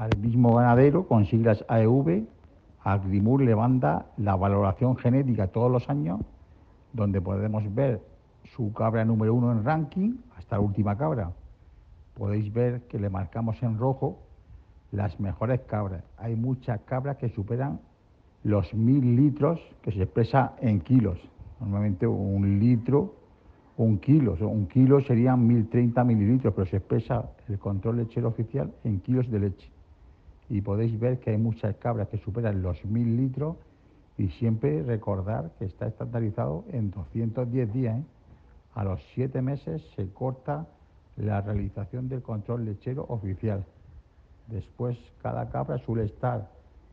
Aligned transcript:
al 0.00 0.16
mismo 0.16 0.54
ganadero 0.54 1.06
con 1.06 1.26
siglas 1.26 1.62
AEV, 1.68 2.24
Agrimur 2.82 3.42
le 3.42 3.54
manda 3.54 4.06
la 4.16 4.34
valoración 4.34 4.96
genética 4.96 5.48
todos 5.48 5.70
los 5.70 5.90
años, 5.90 6.20
donde 6.94 7.20
podemos 7.20 7.62
ver 7.74 8.00
su 8.56 8.72
cabra 8.72 9.04
número 9.04 9.34
uno 9.34 9.52
en 9.52 9.62
ranking 9.62 10.14
hasta 10.38 10.56
la 10.56 10.62
última 10.62 10.96
cabra. 10.96 11.32
Podéis 12.14 12.50
ver 12.50 12.86
que 12.88 12.98
le 12.98 13.10
marcamos 13.10 13.62
en 13.62 13.76
rojo 13.76 14.20
las 14.90 15.20
mejores 15.20 15.60
cabras. 15.66 16.02
Hay 16.16 16.34
muchas 16.34 16.80
cabras 16.86 17.18
que 17.18 17.28
superan 17.28 17.78
los 18.42 18.72
mil 18.72 19.16
litros, 19.16 19.60
que 19.82 19.92
se 19.92 20.04
expresa 20.04 20.54
en 20.62 20.80
kilos. 20.80 21.18
Normalmente 21.60 22.06
un 22.06 22.58
litro, 22.58 23.16
un 23.76 23.98
kilo, 23.98 24.34
un 24.40 24.66
kilo 24.66 25.02
serían 25.02 25.46
1030 25.46 26.02
mililitros, 26.04 26.54
pero 26.54 26.66
se 26.66 26.78
expresa 26.78 27.32
el 27.48 27.58
control 27.58 27.98
lechero 27.98 28.28
oficial 28.28 28.72
en 28.82 29.00
kilos 29.00 29.30
de 29.30 29.40
leche. 29.40 29.70
Y 30.50 30.60
podéis 30.60 30.98
ver 30.98 31.20
que 31.20 31.30
hay 31.30 31.38
muchas 31.38 31.76
cabras 31.76 32.08
que 32.08 32.18
superan 32.18 32.60
los 32.60 32.84
mil 32.84 33.16
litros 33.16 33.56
y 34.18 34.28
siempre 34.28 34.82
recordar 34.82 35.52
que 35.58 35.64
está 35.64 35.86
estandarizado 35.86 36.64
en 36.72 36.90
210 36.90 37.72
días. 37.72 37.98
¿eh? 38.00 38.04
A 38.74 38.84
los 38.84 39.00
siete 39.14 39.40
meses 39.40 39.80
se 39.94 40.12
corta 40.12 40.66
la 41.16 41.40
realización 41.40 42.08
del 42.08 42.20
control 42.20 42.64
lechero 42.64 43.06
oficial. 43.08 43.64
Después 44.48 44.98
cada 45.22 45.48
cabra 45.48 45.78
suele 45.78 46.04
estar 46.04 46.50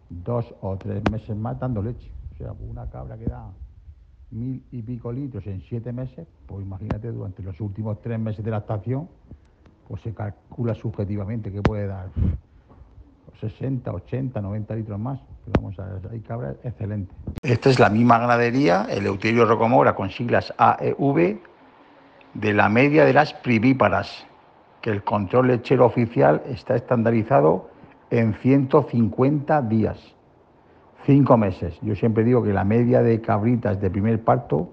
dos 0.10 0.54
o 0.62 0.78
tres 0.78 1.02
meses 1.12 1.36
más 1.36 1.60
dando 1.60 1.82
leche. 1.82 2.12
O 2.34 2.38
sea, 2.38 2.54
una 2.54 2.88
cabra 2.90 3.18
que 3.18 3.26
da 3.26 3.52
mil 4.30 4.64
y 4.72 4.84
pico 4.84 5.12
litros 5.12 5.48
en 5.48 5.62
siete 5.62 5.92
meses, 5.92 6.28
pues 6.46 6.64
imagínate 6.64 7.12
durante 7.12 7.42
los 7.42 7.60
últimos 7.60 8.00
tres 8.02 8.20
meses 8.20 8.46
de 8.46 8.52
lactación, 8.52 9.10
pues 9.88 10.02
se 10.02 10.14
calcula 10.14 10.76
subjetivamente 10.76 11.52
que 11.52 11.62
puede 11.62 11.88
dar 11.88 12.10
60, 13.40 13.92
80, 13.92 14.42
90 14.42 14.76
litros 14.76 15.00
más. 15.00 15.20
Pero 15.46 15.62
vamos 15.62 15.80
a 15.80 15.86
ver, 15.86 16.12
hay 16.12 16.20
cabras 16.22 16.56
excelentes. 16.64 17.16
Esta 17.42 17.70
es 17.70 17.80
la 17.80 17.90
misma 17.90 18.18
ganadería, 18.20 18.88
el 18.90 19.06
Euterio 19.06 19.46
Rocomora 19.46 19.96
con 19.96 20.10
siglas 20.10 20.54
AEV, 20.58 21.40
de 22.34 22.54
la 22.54 22.70
media 22.70 23.06
de 23.06 23.14
las 23.14 23.34
privíparas, 23.34 24.26
que 24.82 24.90
el 24.92 25.04
control 25.04 25.48
lechero 25.48 25.86
oficial 25.86 26.42
está 26.48 26.76
estandarizado 26.76 27.70
en 28.10 28.34
150 28.36 29.62
días, 29.64 29.98
cinco 31.06 31.38
meses. 31.38 31.78
Yo 31.82 31.96
siempre 31.96 32.24
digo 32.24 32.44
que 32.44 32.54
la 32.54 32.64
media 32.64 33.02
de 33.02 33.22
cabritas 33.22 33.82
de 33.82 33.90
primer 33.90 34.24
parto, 34.24 34.70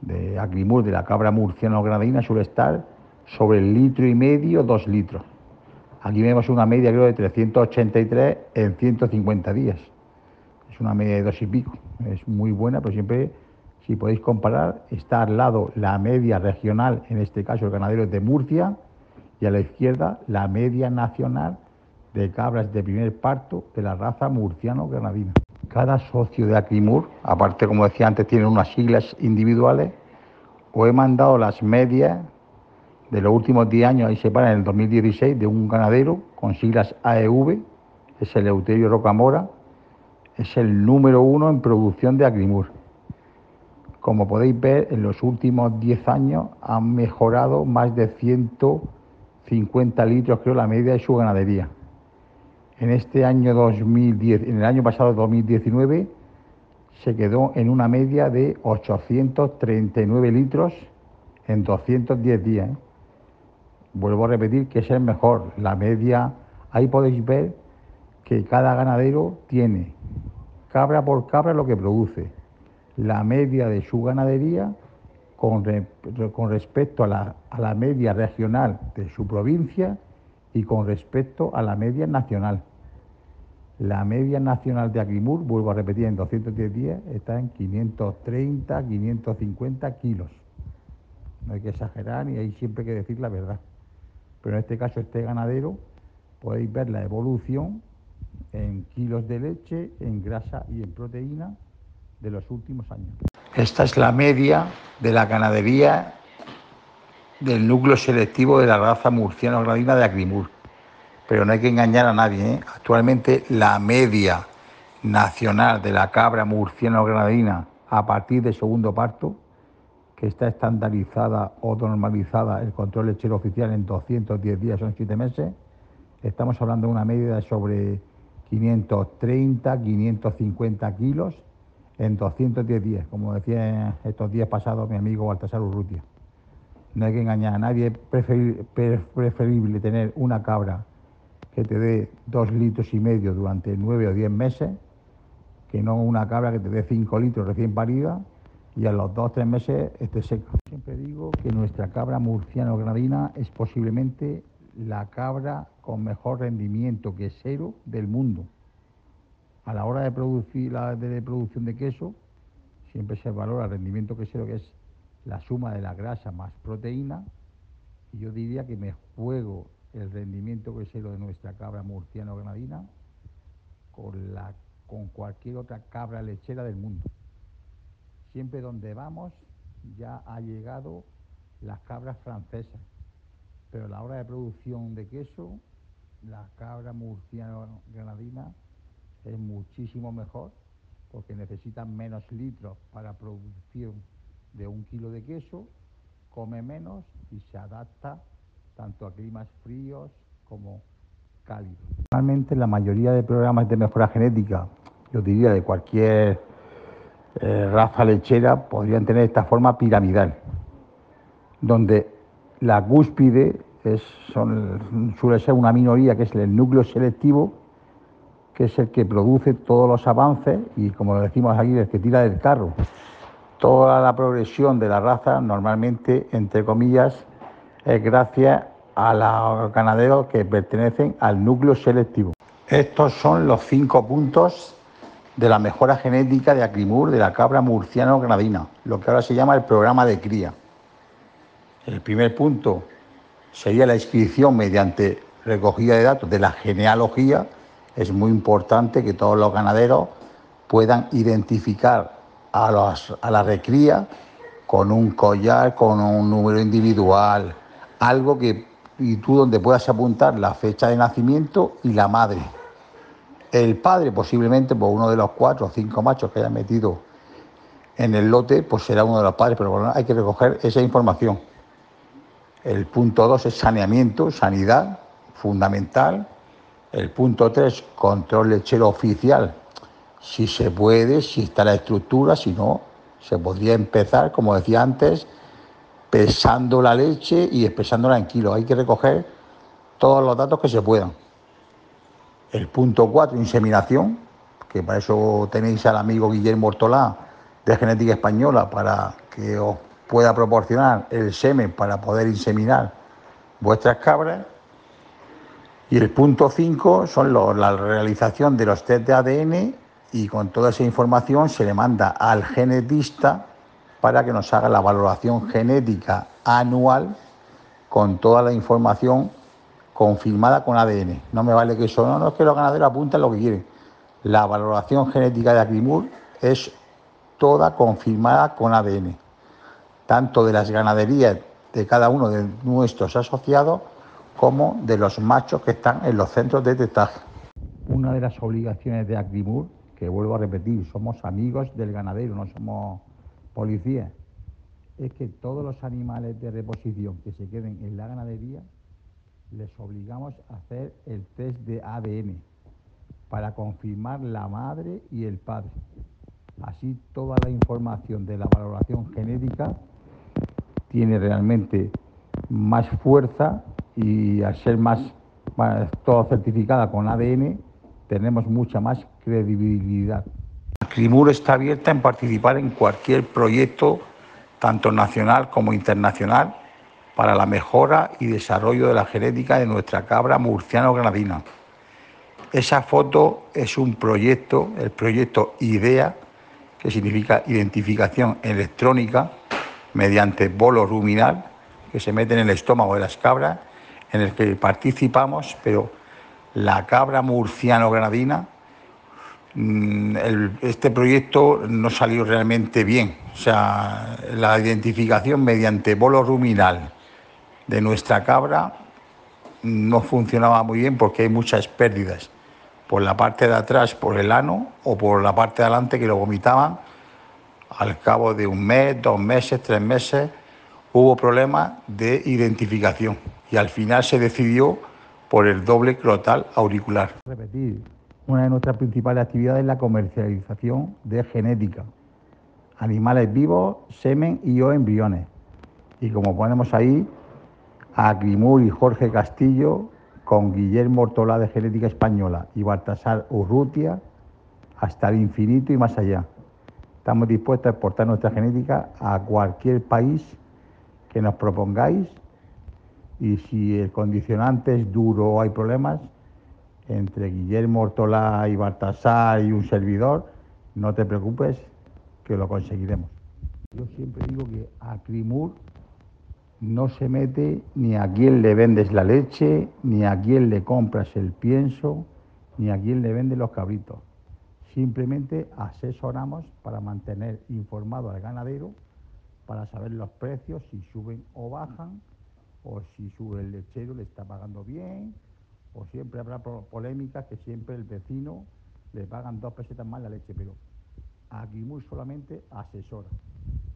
de 0.00 0.38
Agrimur, 0.38 0.84
de 0.84 0.92
la 0.92 1.04
cabra 1.04 1.30
murciano 1.30 1.82
granadina, 1.82 2.22
suele 2.22 2.42
estar 2.42 2.84
sobre 3.26 3.58
el 3.58 3.72
litro 3.72 4.06
y 4.06 4.14
medio, 4.14 4.62
dos 4.62 4.86
litros. 4.86 5.22
Aquí 6.04 6.20
vemos 6.20 6.50
una 6.50 6.66
media, 6.66 6.90
creo, 6.90 7.06
de 7.06 7.14
383 7.14 8.36
en 8.52 8.74
150 8.74 9.54
días. 9.54 9.78
Es 10.70 10.78
una 10.78 10.92
media 10.92 11.14
de 11.14 11.22
dos 11.22 11.40
y 11.40 11.46
pico. 11.46 11.72
Es 12.04 12.28
muy 12.28 12.52
buena, 12.52 12.82
pero 12.82 12.92
siempre, 12.92 13.30
si 13.86 13.96
podéis 13.96 14.20
comparar, 14.20 14.82
está 14.90 15.22
al 15.22 15.38
lado 15.38 15.72
la 15.76 15.98
media 15.98 16.38
regional, 16.38 17.04
en 17.08 17.22
este 17.22 17.42
caso 17.42 17.64
el 17.64 17.70
ganadero 17.70 18.06
de 18.06 18.20
Murcia, 18.20 18.76
y 19.40 19.46
a 19.46 19.50
la 19.50 19.60
izquierda 19.60 20.18
la 20.26 20.46
media 20.46 20.90
nacional 20.90 21.56
de 22.12 22.30
cabras 22.30 22.70
de 22.70 22.82
primer 22.82 23.18
parto 23.18 23.64
de 23.74 23.80
la 23.80 23.94
raza 23.94 24.28
murciano-granadina. 24.28 25.32
Cada 25.68 25.98
socio 26.10 26.46
de 26.46 26.54
Acrimur, 26.54 27.08
aparte 27.22 27.66
como 27.66 27.84
decía 27.84 28.08
antes, 28.08 28.26
tiene 28.26 28.46
unas 28.46 28.68
siglas 28.74 29.16
individuales, 29.20 29.90
os 30.70 30.86
he 30.86 30.92
mandado 30.92 31.38
las 31.38 31.62
medias 31.62 32.18
de 33.10 33.20
los 33.20 33.32
últimos 33.32 33.68
10 33.68 33.88
años, 33.88 34.08
ahí 34.08 34.16
se 34.16 34.30
para 34.30 34.52
en 34.52 34.58
el 34.58 34.64
2016, 34.64 35.38
de 35.38 35.46
un 35.46 35.68
ganadero 35.68 36.20
con 36.34 36.54
siglas 36.54 36.94
AEV, 37.02 37.58
es 38.20 38.34
el 38.36 38.46
Euterio 38.46 38.88
Rocamora, 38.88 39.48
es 40.36 40.56
el 40.56 40.84
número 40.84 41.22
uno 41.22 41.48
en 41.48 41.60
producción 41.60 42.16
de 42.16 42.26
Acrimur. 42.26 42.72
Como 44.00 44.26
podéis 44.26 44.58
ver, 44.58 44.88
en 44.90 45.02
los 45.02 45.22
últimos 45.22 45.78
10 45.80 46.08
años 46.08 46.48
han 46.60 46.94
mejorado 46.94 47.64
más 47.64 47.94
de 47.94 48.08
150 48.08 50.04
litros, 50.06 50.40
creo, 50.40 50.54
la 50.54 50.66
media 50.66 50.92
de 50.92 50.98
su 50.98 51.14
ganadería 51.16 51.68
en 52.80 52.90
este 52.90 53.24
año 53.24 53.54
2010, 53.54 54.42
en 54.42 54.58
el 54.58 54.64
año 54.64 54.82
pasado 54.82 55.14
2019, 55.14 56.08
se 57.02 57.16
quedó 57.16 57.52
en 57.54 57.70
una 57.70 57.88
media 57.88 58.30
de 58.30 58.56
839 58.62 60.32
litros 60.32 60.72
en 61.46 61.62
210 61.64 62.44
días. 62.44 62.70
¿eh? 62.70 62.76
Vuelvo 63.94 64.24
a 64.24 64.28
repetir 64.28 64.68
que 64.68 64.80
es 64.80 64.90
el 64.90 65.00
mejor. 65.00 65.52
La 65.56 65.76
media, 65.76 66.32
ahí 66.70 66.88
podéis 66.88 67.24
ver 67.24 67.54
que 68.24 68.44
cada 68.44 68.74
ganadero 68.74 69.38
tiene 69.48 69.94
cabra 70.74 71.04
por 71.04 71.28
cabra 71.28 71.54
lo 71.54 71.64
que 71.66 71.76
produce. 71.76 72.28
La 72.96 73.22
media 73.22 73.68
de 73.68 73.82
su 73.82 74.02
ganadería 74.02 74.74
con, 75.36 75.64
respecto 76.50 77.04
a 77.04 77.06
la, 77.06 77.74
media 77.74 78.12
regional 78.12 78.80
de 78.96 79.08
su 79.10 79.26
provincia 79.26 79.98
y 80.52 80.64
con 80.64 80.86
respecto 80.86 81.54
a 81.54 81.62
la 81.62 81.76
media 81.76 82.08
nacional. 82.08 82.62
La 83.78 84.04
media 84.04 84.40
nacional 84.40 84.92
de 84.92 85.00
Agrimur, 85.00 85.44
vuelvo 85.44 85.70
a 85.70 85.74
repetir, 85.74 86.06
en 86.06 86.16
210 86.16 86.74
días 86.74 87.00
está 87.12 87.38
en 87.38 87.50
530, 87.50 88.82
550 88.82 89.98
kilos. 89.98 90.30
No 91.46 91.54
hay 91.54 91.60
que 91.60 91.68
exagerar 91.68 92.26
ni 92.26 92.38
hay 92.38 92.52
siempre 92.52 92.84
que 92.84 92.94
decir 92.94 93.20
la 93.20 93.28
verdad. 93.28 93.60
Pero 94.44 94.56
en 94.56 94.60
este 94.60 94.76
caso, 94.76 95.00
este 95.00 95.22
ganadero, 95.22 95.78
podéis 96.40 96.70
ver 96.70 96.90
la 96.90 97.02
evolución 97.02 97.82
en 98.52 98.84
kilos 98.94 99.26
de 99.26 99.40
leche, 99.40 99.90
en 100.00 100.22
grasa 100.22 100.66
y 100.68 100.82
en 100.82 100.92
proteína 100.92 101.56
de 102.20 102.30
los 102.30 102.50
últimos 102.50 102.88
años. 102.90 103.08
Esta 103.56 103.84
es 103.84 103.96
la 103.96 104.12
media 104.12 104.66
de 105.00 105.12
la 105.12 105.24
ganadería 105.24 106.14
del 107.40 107.66
núcleo 107.66 107.96
selectivo 107.96 108.60
de 108.60 108.66
la 108.66 108.76
raza 108.76 109.10
murciano-gradina 109.10 109.96
de 109.96 110.04
Agrimur. 110.04 110.50
Pero 111.26 111.46
no 111.46 111.52
hay 111.52 111.60
que 111.60 111.68
engañar 111.68 112.06
a 112.06 112.12
nadie. 112.12 112.54
¿eh? 112.54 112.60
Actualmente 112.66 113.44
la 113.48 113.78
media 113.78 114.46
nacional 115.02 115.80
de 115.80 115.90
la 115.90 116.10
cabra 116.10 116.44
murciano-granadina 116.44 117.66
a 117.88 118.04
partir 118.04 118.42
del 118.42 118.54
segundo 118.54 118.92
parto, 118.92 119.36
que 120.16 120.26
está 120.26 120.48
estandarizada 120.48 121.52
o 121.60 121.74
normalizada 121.74 122.62
el 122.62 122.72
control 122.72 123.06
lechero 123.06 123.36
oficial 123.36 123.72
en 123.72 123.84
210 123.84 124.60
días, 124.60 124.80
son 124.80 124.94
7 124.96 125.16
meses, 125.16 125.52
estamos 126.22 126.60
hablando 126.62 126.86
de 126.86 126.92
una 126.92 127.04
media 127.04 127.40
sobre 127.42 128.00
530, 128.50 129.80
550 129.82 130.96
kilos 130.96 131.34
en 131.98 132.16
210 132.16 132.82
días, 132.82 133.06
como 133.08 133.34
decía 133.34 133.96
estos 134.04 134.30
días 134.30 134.48
pasados 134.48 134.88
mi 134.88 134.96
amigo 134.96 135.26
Baltasar 135.26 135.60
Urrutia. 135.60 136.02
No 136.94 137.06
hay 137.06 137.12
que 137.12 137.20
engañar 137.20 137.54
a 137.54 137.58
nadie, 137.58 137.86
es 137.86 139.00
preferible 139.14 139.80
tener 139.80 140.12
una 140.14 140.42
cabra 140.42 140.84
que 141.54 141.64
te 141.64 141.78
dé 141.78 142.10
dos 142.26 142.52
litros 142.52 142.92
y 142.94 143.00
medio 143.00 143.34
durante 143.34 143.76
nueve 143.76 144.06
o 144.08 144.14
diez 144.14 144.30
meses, 144.30 144.70
que 145.70 145.82
no 145.82 145.96
una 145.96 146.28
cabra 146.28 146.52
que 146.52 146.60
te 146.60 146.68
dé 146.68 146.84
cinco 146.84 147.18
litros 147.18 147.46
recién 147.46 147.74
parida 147.74 148.20
y 148.76 148.86
a 148.86 148.92
los 148.92 149.14
dos 149.14 149.26
o 149.26 149.32
tres 149.32 149.46
meses 149.46 149.92
esté 150.00 150.22
seca. 150.22 150.50
Siempre 150.68 150.96
digo 150.96 151.30
que 151.30 151.50
nuestra 151.50 151.90
cabra 151.90 152.18
murciano-granadina 152.18 153.32
es 153.36 153.48
posiblemente 153.50 154.42
la 154.76 155.06
cabra 155.06 155.68
con 155.80 156.02
mejor 156.02 156.40
rendimiento 156.40 157.14
quesero 157.14 157.74
del 157.84 158.08
mundo. 158.08 158.46
A 159.64 159.74
la 159.74 159.84
hora 159.84 160.00
de 160.00 160.10
producir 160.10 160.72
la 160.72 160.96
de 160.96 161.22
producción 161.22 161.64
de 161.64 161.76
queso, 161.76 162.14
siempre 162.90 163.16
se 163.16 163.30
valora 163.30 163.64
el 163.64 163.70
rendimiento 163.70 164.16
quesero, 164.16 164.46
que 164.46 164.56
es 164.56 164.72
la 165.24 165.40
suma 165.40 165.72
de 165.72 165.80
la 165.80 165.94
grasa 165.94 166.32
más 166.32 166.52
proteína, 166.62 167.24
y 168.12 168.18
yo 168.18 168.32
diría 168.32 168.66
que 168.66 168.76
me 168.76 168.94
juego 169.14 169.66
el 169.92 170.10
rendimiento 170.10 170.76
que 170.76 171.00
lo 171.00 171.12
de 171.12 171.18
nuestra 171.18 171.52
cabra 171.52 171.82
murciano-granadina 171.82 172.84
con, 173.92 174.34
la, 174.34 174.52
con 174.86 175.06
cualquier 175.08 175.56
otra 175.56 175.80
cabra 175.88 176.20
lechera 176.20 176.64
del 176.64 176.76
mundo. 176.76 177.04
Siempre 178.34 178.60
donde 178.60 178.94
vamos 178.94 179.32
ya 179.96 180.16
ha 180.26 180.40
llegado 180.40 181.04
las 181.60 181.78
cabras 181.82 182.18
francesas, 182.24 182.80
pero 183.70 183.86
la 183.86 184.02
hora 184.02 184.16
de 184.16 184.24
producción 184.24 184.96
de 184.96 185.06
queso, 185.06 185.60
la 186.20 186.48
cabra 186.56 186.92
murciano-granadina 186.92 188.52
es 189.24 189.38
muchísimo 189.38 190.10
mejor 190.10 190.50
porque 191.12 191.36
necesitan 191.36 191.96
menos 191.96 192.24
litros 192.32 192.76
para 192.92 193.12
producción 193.12 194.02
de 194.52 194.66
un 194.66 194.82
kilo 194.86 195.12
de 195.12 195.22
queso, 195.22 195.68
come 196.28 196.60
menos 196.60 197.04
y 197.30 197.38
se 197.38 197.56
adapta 197.56 198.20
tanto 198.74 199.06
a 199.06 199.14
climas 199.14 199.46
fríos 199.62 200.10
como 200.48 200.82
cálidos. 201.44 201.78
Normalmente 202.10 202.56
la 202.56 202.66
mayoría 202.66 203.12
de 203.12 203.22
programas 203.22 203.68
de 203.68 203.76
mejora 203.76 204.08
genética, 204.08 204.66
yo 205.12 205.22
diría 205.22 205.52
de 205.52 205.62
cualquier 205.62 206.53
eh, 207.40 207.68
raza 207.72 208.04
lechera, 208.04 208.68
podrían 208.68 209.04
tener 209.04 209.24
esta 209.24 209.44
forma 209.44 209.76
piramidal, 209.76 210.34
donde 211.60 212.08
la 212.60 212.82
cúspide 212.82 213.60
es, 213.84 214.02
suele 214.32 215.38
ser 215.40 215.54
una 215.54 215.72
minoría 215.72 216.16
que 216.16 216.24
es 216.24 216.34
el 216.34 216.54
núcleo 216.54 216.84
selectivo, 216.84 217.52
que 218.54 218.64
es 218.64 218.78
el 218.78 218.90
que 218.90 219.04
produce 219.04 219.52
todos 219.54 219.88
los 219.88 220.06
avances 220.06 220.60
y, 220.76 220.90
como 220.90 221.20
decimos 221.20 221.58
aquí, 221.58 221.76
el 221.76 221.88
que 221.88 221.98
tira 221.98 222.20
del 222.22 222.40
carro. 222.40 222.72
Toda 223.58 224.00
la 224.00 224.14
progresión 224.14 224.78
de 224.78 224.88
la 224.88 225.00
raza, 225.00 225.40
normalmente, 225.40 226.28
entre 226.32 226.64
comillas, 226.64 227.26
es 227.84 228.02
gracias 228.02 228.64
a 228.94 229.12
los 229.12 229.72
ganaderos 229.72 230.26
que 230.26 230.44
pertenecen 230.44 231.16
al 231.18 231.44
núcleo 231.44 231.74
selectivo. 231.74 232.32
Estos 232.68 233.12
son 233.14 233.46
los 233.46 233.62
cinco 233.62 234.06
puntos 234.06 234.76
de 235.36 235.48
la 235.48 235.58
mejora 235.58 235.96
genética 235.96 236.54
de 236.54 236.62
Acrimur 236.62 237.10
de 237.10 237.18
la 237.18 237.32
cabra 237.32 237.60
murciano-granadina, 237.60 238.66
lo 238.84 239.00
que 239.00 239.10
ahora 239.10 239.22
se 239.22 239.34
llama 239.34 239.54
el 239.54 239.64
programa 239.64 240.06
de 240.06 240.20
cría. 240.20 240.54
El 241.86 242.00
primer 242.00 242.34
punto 242.34 242.84
sería 243.52 243.86
la 243.86 243.94
inscripción 243.94 244.56
mediante 244.56 245.22
recogida 245.44 245.96
de 245.96 246.04
datos 246.04 246.30
de 246.30 246.38
la 246.38 246.52
genealogía. 246.52 247.46
Es 247.96 248.12
muy 248.12 248.30
importante 248.30 249.04
que 249.04 249.12
todos 249.12 249.38
los 249.38 249.52
ganaderos 249.52 250.08
puedan 250.66 251.08
identificar 251.12 252.18
a, 252.52 252.94
a 253.20 253.30
la 253.30 253.42
recría 253.42 254.06
con 254.66 254.90
un 254.90 255.10
collar, 255.10 255.74
con 255.74 256.00
un 256.00 256.30
número 256.30 256.60
individual, 256.60 257.54
algo 257.98 258.38
que 258.38 258.66
y 258.98 259.16
tú 259.16 259.36
donde 259.36 259.58
puedas 259.58 259.88
apuntar 259.88 260.38
la 260.38 260.54
fecha 260.54 260.88
de 260.88 260.96
nacimiento 260.96 261.76
y 261.82 261.92
la 261.92 262.08
madre. 262.08 262.40
El 263.54 263.76
padre, 263.76 264.10
posiblemente, 264.10 264.74
por 264.74 264.90
uno 264.90 265.08
de 265.08 265.14
los 265.14 265.30
cuatro 265.30 265.66
o 265.66 265.70
cinco 265.70 266.02
machos 266.02 266.32
que 266.32 266.40
haya 266.40 266.50
metido 266.50 266.98
en 267.96 268.16
el 268.16 268.28
lote, 268.28 268.64
pues 268.64 268.82
será 268.82 269.04
uno 269.04 269.18
de 269.18 269.22
los 269.22 269.36
padres, 269.36 269.56
pero 269.56 269.70
bueno, 269.70 269.92
hay 269.94 270.02
que 270.02 270.12
recoger 270.12 270.58
esa 270.60 270.80
información. 270.80 271.38
El 272.64 272.86
punto 272.86 273.28
dos 273.28 273.46
es 273.46 273.56
saneamiento, 273.56 274.32
sanidad, 274.32 274.98
fundamental. 275.34 276.26
El 276.90 277.12
punto 277.12 277.52
tres, 277.52 277.84
control 277.94 278.50
lechero 278.50 278.88
oficial. 278.88 279.54
Si 280.20 280.48
se 280.48 280.72
puede, 280.72 281.22
si 281.22 281.44
está 281.44 281.64
la 281.64 281.74
estructura, 281.74 282.34
si 282.34 282.50
no, 282.50 282.80
se 283.20 283.38
podría 283.38 283.74
empezar, 283.74 284.32
como 284.32 284.56
decía 284.56 284.82
antes, 284.82 285.28
pesando 286.10 286.82
la 286.82 286.96
leche 286.96 287.48
y 287.52 287.64
expresándola 287.64 288.18
en 288.18 288.26
kilos. 288.26 288.56
Hay 288.56 288.64
que 288.64 288.74
recoger 288.74 289.24
todos 289.98 290.24
los 290.24 290.36
datos 290.36 290.58
que 290.58 290.68
se 290.68 290.82
puedan. 290.82 291.12
El 292.54 292.68
punto 292.68 293.10
4, 293.10 293.36
inseminación, 293.36 294.16
que 294.68 294.80
para 294.80 295.00
eso 295.00 295.48
tenéis 295.50 295.84
al 295.86 295.96
amigo 295.96 296.30
Guillermo 296.30 296.68
Ortolá 296.68 297.16
de 297.66 297.76
Genética 297.76 298.12
Española 298.12 298.70
para 298.70 299.12
que 299.28 299.58
os 299.58 299.76
pueda 300.06 300.32
proporcionar 300.32 301.08
el 301.10 301.34
semen 301.34 301.72
para 301.72 302.00
poder 302.00 302.28
inseminar 302.28 302.92
vuestras 303.58 303.96
cabras. 303.96 304.46
Y 305.90 305.96
el 305.96 306.10
punto 306.10 306.48
5 306.48 307.08
son 307.08 307.32
la 307.32 307.76
realización 307.76 308.56
de 308.56 308.66
los 308.66 308.84
test 308.84 309.04
de 309.04 309.14
ADN 309.14 309.74
y 310.12 310.28
con 310.28 310.50
toda 310.50 310.70
esa 310.70 310.84
información 310.84 311.48
se 311.48 311.64
le 311.64 311.74
manda 311.74 312.10
al 312.10 312.44
genetista 312.44 313.46
para 314.00 314.24
que 314.24 314.32
nos 314.32 314.54
haga 314.54 314.68
la 314.68 314.80
valoración 314.80 315.48
genética 315.48 316.28
anual 316.44 317.16
con 317.88 318.18
toda 318.18 318.42
la 318.42 318.52
información 318.52 319.32
confirmada 319.94 320.64
con 320.64 320.76
ADN. 320.76 321.20
No 321.32 321.42
me 321.42 321.54
vale 321.54 321.76
que 321.76 321.84
eso, 321.84 322.06
no, 322.06 322.18
no 322.18 322.28
es 322.28 322.34
que 322.34 322.44
los 322.44 322.54
ganaderos 322.54 322.90
apunten 322.90 323.20
lo 323.20 323.30
que 323.30 323.38
quieren. 323.38 323.66
La 324.24 324.44
valoración 324.44 325.10
genética 325.10 325.54
de 325.54 325.60
Acrimur 325.60 326.04
es 326.42 326.70
toda 327.38 327.74
confirmada 327.74 328.54
con 328.54 328.74
ADN, 328.74 329.16
tanto 330.06 330.44
de 330.44 330.52
las 330.52 330.70
ganaderías 330.70 331.38
de 331.72 331.86
cada 331.86 332.08
uno 332.08 332.28
de 332.28 332.46
nuestros 332.64 333.16
asociados 333.16 333.80
como 334.36 334.80
de 334.82 334.98
los 334.98 335.18
machos 335.20 335.62
que 335.62 335.70
están 335.70 336.04
en 336.04 336.16
los 336.16 336.30
centros 336.30 336.62
de 336.64 336.74
testaje. 336.74 337.20
Una 337.88 338.12
de 338.12 338.20
las 338.20 338.42
obligaciones 338.42 339.06
de 339.06 339.16
Acrimur, 339.16 339.68
que 339.96 340.08
vuelvo 340.08 340.34
a 340.34 340.38
repetir, 340.38 340.86
somos 340.90 341.24
amigos 341.24 341.68
del 341.76 341.92
ganadero, 341.92 342.34
no 342.34 342.46
somos 342.46 343.00
policía 343.54 344.10
es 344.98 345.12
que 345.12 345.26
todos 345.26 345.64
los 345.64 345.82
animales 345.82 346.40
de 346.40 346.50
reposición 346.50 347.18
que 347.18 347.32
se 347.32 347.48
queden 347.48 347.78
en 347.82 347.96
la 347.96 348.06
ganadería 348.06 348.62
les 349.56 349.70
obligamos 349.78 350.34
a 350.50 350.56
hacer 350.56 350.92
el 351.06 351.24
test 351.36 351.56
de 351.60 351.80
ADN 351.82 352.42
para 353.28 353.54
confirmar 353.54 354.20
la 354.20 354.48
madre 354.48 355.02
y 355.10 355.24
el 355.24 355.38
padre. 355.38 355.70
Así 356.62 356.98
toda 357.12 357.36
la 357.42 357.50
información 357.50 358.26
de 358.26 358.38
la 358.38 358.46
valoración 358.46 359.12
genética 359.12 359.74
tiene 360.88 361.18
realmente 361.18 361.90
más 362.48 362.88
fuerza 363.02 363.64
y 363.96 364.42
al 364.42 364.56
ser 364.56 364.76
más, 364.76 365.00
más 365.56 365.88
todo 366.04 366.24
certificada 366.24 366.90
con 366.90 367.08
ADN 367.08 367.60
tenemos 368.08 368.46
mucha 368.46 368.80
más 368.80 369.04
credibilidad. 369.24 370.24
CRIMUR 370.88 371.30
está 371.30 371.54
abierta 371.54 371.90
en 371.90 372.02
participar 372.02 372.58
en 372.58 372.70
cualquier 372.70 373.26
proyecto, 373.26 374.00
tanto 374.60 374.92
nacional 374.92 375.50
como 375.50 375.72
internacional, 375.72 376.54
para 377.14 377.34
la 377.34 377.46
mejora 377.46 378.12
y 378.20 378.26
desarrollo 378.26 378.88
de 378.88 378.94
la 378.94 379.06
genética 379.06 379.58
de 379.58 379.66
nuestra 379.66 380.04
cabra 380.04 380.38
murciano-granadina. 380.38 381.42
Esa 382.52 382.82
foto 382.82 383.46
es 383.54 383.78
un 383.78 383.94
proyecto, 383.94 384.72
el 384.78 384.90
proyecto 384.90 385.54
IDEA, 385.60 386.14
que 386.78 386.90
significa 386.90 387.42
identificación 387.46 388.38
electrónica 388.42 389.30
mediante 389.94 390.48
bolo 390.48 390.86
ruminal, 390.86 391.44
que 391.90 392.00
se 392.00 392.12
mete 392.12 392.34
en 392.34 392.40
el 392.40 392.50
estómago 392.50 392.94
de 392.94 393.00
las 393.00 393.16
cabras, 393.16 393.58
en 394.12 394.20
el 394.20 394.32
que 394.32 394.54
participamos, 394.56 395.56
pero 395.62 395.90
la 396.54 396.86
cabra 396.86 397.22
murciano-granadina 397.22 398.48
Mm, 399.54 400.16
este 400.62 400.90
proyecto 400.90 401.62
no 401.68 401.88
salió 401.88 402.24
realmente 402.24 402.82
bien. 402.82 403.16
O 403.32 403.36
sea, 403.36 404.16
la 404.34 404.58
identificación 404.58 405.44
mediante 405.44 405.94
bolo 405.94 406.22
ruminal 406.22 406.92
de 407.66 407.80
nuestra 407.80 408.24
cabra 408.24 408.74
no 409.62 410.00
funcionaba 410.00 410.62
muy 410.62 410.80
bien 410.80 410.96
porque 410.96 411.22
hay 411.22 411.28
muchas 411.28 411.66
pérdidas. 411.68 412.30
Por 412.86 413.02
la 413.02 413.16
parte 413.16 413.48
de 413.48 413.54
atrás, 413.54 413.94
por 413.94 414.18
el 414.18 414.30
ano, 414.30 414.68
o 414.84 414.96
por 414.96 415.22
la 415.22 415.34
parte 415.34 415.62
de 415.62 415.66
adelante 415.66 415.98
que 415.98 416.06
lo 416.06 416.16
vomitaban. 416.16 416.78
Al 417.70 417.98
cabo 417.98 418.34
de 418.34 418.46
un 418.46 418.64
mes, 418.64 419.00
dos 419.00 419.18
meses, 419.18 419.62
tres 419.62 419.80
meses, 419.80 420.30
hubo 420.92 421.16
problemas 421.16 421.72
de 421.86 422.22
identificación 422.24 423.18
y 423.50 423.56
al 423.56 423.68
final 423.68 424.04
se 424.04 424.18
decidió 424.18 424.78
por 425.28 425.46
el 425.48 425.64
doble 425.64 425.96
crotal 425.96 426.46
auricular. 426.54 427.14
Repetir, 427.26 427.82
una 428.26 428.44
de 428.44 428.50
nuestras 428.50 428.76
principales 428.76 429.22
actividades 429.22 429.60
es 429.60 429.66
la 429.66 429.78
comercialización 429.78 430.94
de 431.04 431.24
genética, 431.24 431.84
animales 432.78 433.32
vivos, 433.32 433.78
semen 433.90 434.40
y 434.44 434.60
o 434.60 434.72
embriones. 434.72 435.26
Y 436.00 436.10
como 436.10 436.36
ponemos 436.36 436.72
ahí, 436.74 437.06
a 437.94 438.14
Grimur 438.14 438.62
y 438.62 438.70
Jorge 438.70 439.10
Castillo 439.10 439.90
con 440.24 440.52
Guillermo 440.52 441.02
Ortola 441.02 441.38
de 441.38 441.48
Genética 441.48 441.86
Española 441.86 442.48
y 442.54 442.62
Baltasar 442.62 443.26
Urrutia 443.30 444.00
hasta 444.78 445.08
el 445.10 445.16
infinito 445.16 445.72
y 445.72 445.76
más 445.76 445.96
allá. 445.98 446.24
Estamos 446.98 447.28
dispuestos 447.28 447.66
a 447.66 447.70
exportar 447.70 448.06
nuestra 448.06 448.30
genética 448.30 448.88
a 448.98 449.20
cualquier 449.20 449.82
país 449.82 450.38
que 451.10 451.20
nos 451.22 451.34
propongáis 451.34 452.08
y 453.20 453.36
si 453.36 453.78
el 453.78 453.92
condicionante 453.92 454.74
es 454.74 454.90
duro 454.90 455.28
o 455.28 455.40
hay 455.40 455.50
problemas, 455.50 456.00
entre 456.88 457.30
Guillermo 457.30 457.82
Ortolá 457.82 458.48
y 458.48 458.56
Baltasar 458.56 459.42
y 459.44 459.52
un 459.52 459.64
servidor, 459.64 460.26
no 460.74 460.92
te 460.94 461.04
preocupes, 461.04 461.58
que 462.24 462.36
lo 462.36 462.48
conseguiremos. 462.48 463.08
Yo 463.72 463.86
siempre 463.86 464.26
digo 464.26 464.44
que 464.46 464.68
a 464.80 464.98
Crimur 464.98 465.52
no 466.60 466.88
se 466.88 467.08
mete 467.08 467.62
ni 467.74 467.96
a 467.96 468.12
quién 468.12 468.42
le 468.42 468.54
vendes 468.54 468.92
la 468.92 469.04
leche, 469.04 469.68
ni 469.82 470.04
a 470.04 470.20
quién 470.20 470.50
le 470.50 470.64
compras 470.64 471.14
el 471.16 471.32
pienso, 471.32 472.06
ni 472.58 472.70
a 472.70 472.80
quién 472.80 473.02
le 473.02 473.12
vendes 473.12 473.38
los 473.38 473.50
cabritos. 473.50 473.98
Simplemente 474.72 475.48
asesoramos 475.56 476.44
para 476.62 476.80
mantener 476.80 477.40
informado 477.48 478.10
al 478.10 478.20
ganadero, 478.20 478.72
para 479.46 479.66
saber 479.66 479.92
los 479.92 480.10
precios, 480.10 480.62
si 480.70 480.82
suben 480.92 481.24
o 481.34 481.50
bajan, 481.50 482.00
o 482.64 482.80
si 482.96 483.10
sube 483.10 483.42
el 483.42 483.52
lechero, 483.52 483.94
le 483.94 484.04
está 484.04 484.24
pagando 484.24 484.64
bien, 484.64 485.14
o 485.74 485.84
siempre 485.86 486.20
habrá 486.20 486.38
polémicas 486.38 487.26
que 487.26 487.36
siempre 487.36 487.74
el 487.74 487.84
vecino 487.84 488.44
le 488.92 489.04
pagan 489.04 489.40
dos 489.40 489.52
pesetas 489.52 489.86
más 489.86 490.00
la 490.02 490.08
leche, 490.08 490.32
pero 490.34 490.54
Agrimur 491.30 491.82
solamente 491.88 492.44
asesora. 492.50 493.08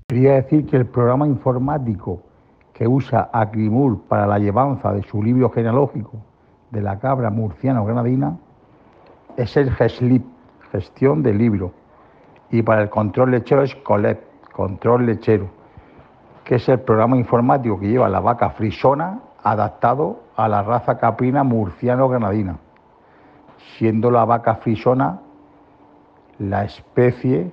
Quería 0.09 0.35
decir 0.35 0.67
que 0.67 0.77
el 0.77 0.87
programa 0.87 1.27
informático 1.27 2.23
que 2.79 2.87
usa 2.87 3.29
Agrimur 3.33 4.03
para 4.03 4.25
la 4.25 4.39
llevanza 4.39 4.93
de 4.93 5.03
su 5.03 5.21
libro 5.21 5.51
genealógico 5.51 6.13
de 6.71 6.81
la 6.81 7.01
cabra 7.01 7.29
murciano-granadina 7.29 8.39
es 9.37 9.57
el 9.57 9.73
GESLIP, 9.73 10.25
gestión 10.71 11.25
del 11.25 11.39
libro, 11.39 11.73
y 12.51 12.63
para 12.63 12.83
el 12.83 12.89
control 12.89 13.33
lechero 13.33 13.65
es 13.65 13.75
COLEP, 13.75 14.21
control 14.53 15.07
lechero, 15.07 15.49
que 16.45 16.55
es 16.55 16.69
el 16.69 16.79
programa 16.79 17.17
informático 17.17 17.81
que 17.81 17.89
lleva 17.89 18.09
la 18.09 18.21
vaca 18.21 18.51
frisona 18.51 19.23
adaptado 19.43 20.21
a 20.37 20.47
la 20.47 20.63
raza 20.63 20.99
caprina 20.99 21.43
murciano-granadina, 21.43 22.59
siendo 23.77 24.09
la 24.13 24.25
vaca 24.25 24.55
frisona 24.55 25.19
la 26.39 26.63
especie 26.63 27.51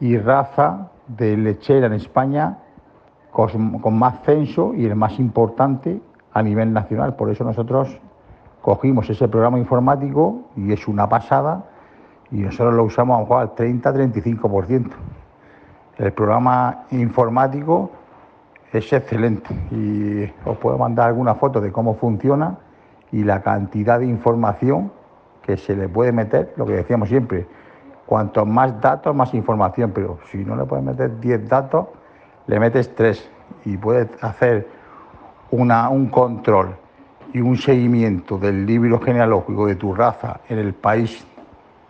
y 0.00 0.16
raza 0.16 0.88
de 1.08 1.36
lechera 1.36 1.88
en 1.88 1.92
España 1.92 2.56
con, 3.30 3.98
más 3.98 4.22
censo 4.22 4.74
y 4.74 4.86
el 4.86 4.96
más 4.96 5.18
importante 5.18 6.00
a 6.32 6.42
nivel 6.42 6.72
nacional. 6.72 7.16
Por 7.16 7.30
eso 7.30 7.44
nosotros 7.44 7.98
cogimos 8.62 9.08
ese 9.10 9.28
programa 9.28 9.58
informático 9.58 10.42
y 10.56 10.72
es 10.72 10.88
una 10.88 11.08
pasada 11.08 11.64
y 12.30 12.40
nosotros 12.40 12.74
lo 12.74 12.84
usamos 12.84 13.16
a 13.16 13.20
lo 13.20 13.24
mejor 13.26 13.40
al 13.42 13.54
30-35%. 13.54 14.90
El 15.98 16.12
programa 16.12 16.84
informático 16.90 17.90
es 18.72 18.92
excelente 18.92 19.54
y 19.70 20.24
os 20.48 20.56
puedo 20.58 20.78
mandar 20.78 21.08
alguna 21.08 21.34
foto 21.34 21.60
de 21.60 21.72
cómo 21.72 21.94
funciona 21.94 22.58
y 23.10 23.24
la 23.24 23.42
cantidad 23.42 23.98
de 23.98 24.06
información 24.06 24.92
que 25.42 25.56
se 25.56 25.74
le 25.74 25.88
puede 25.88 26.12
meter, 26.12 26.52
lo 26.56 26.66
que 26.66 26.74
decíamos 26.74 27.08
siempre, 27.08 27.46
cuanto 28.04 28.44
más 28.44 28.80
datos, 28.80 29.14
más 29.14 29.32
información, 29.34 29.92
pero 29.94 30.18
si 30.30 30.44
no 30.44 30.56
le 30.56 30.64
puedes 30.64 30.84
meter 30.84 31.18
10 31.20 31.48
datos, 31.48 31.86
le 32.48 32.58
metes 32.58 32.94
3 32.94 33.30
y 33.66 33.76
puedes 33.76 34.08
hacer 34.22 34.66
una, 35.50 35.88
un 35.88 36.08
control 36.08 36.74
y 37.32 37.40
un 37.40 37.56
seguimiento 37.56 38.38
del 38.38 38.66
libro 38.66 39.00
genealógico 39.00 39.66
de 39.66 39.76
tu 39.76 39.94
raza 39.94 40.40
en 40.48 40.58
el 40.58 40.72
país 40.72 41.24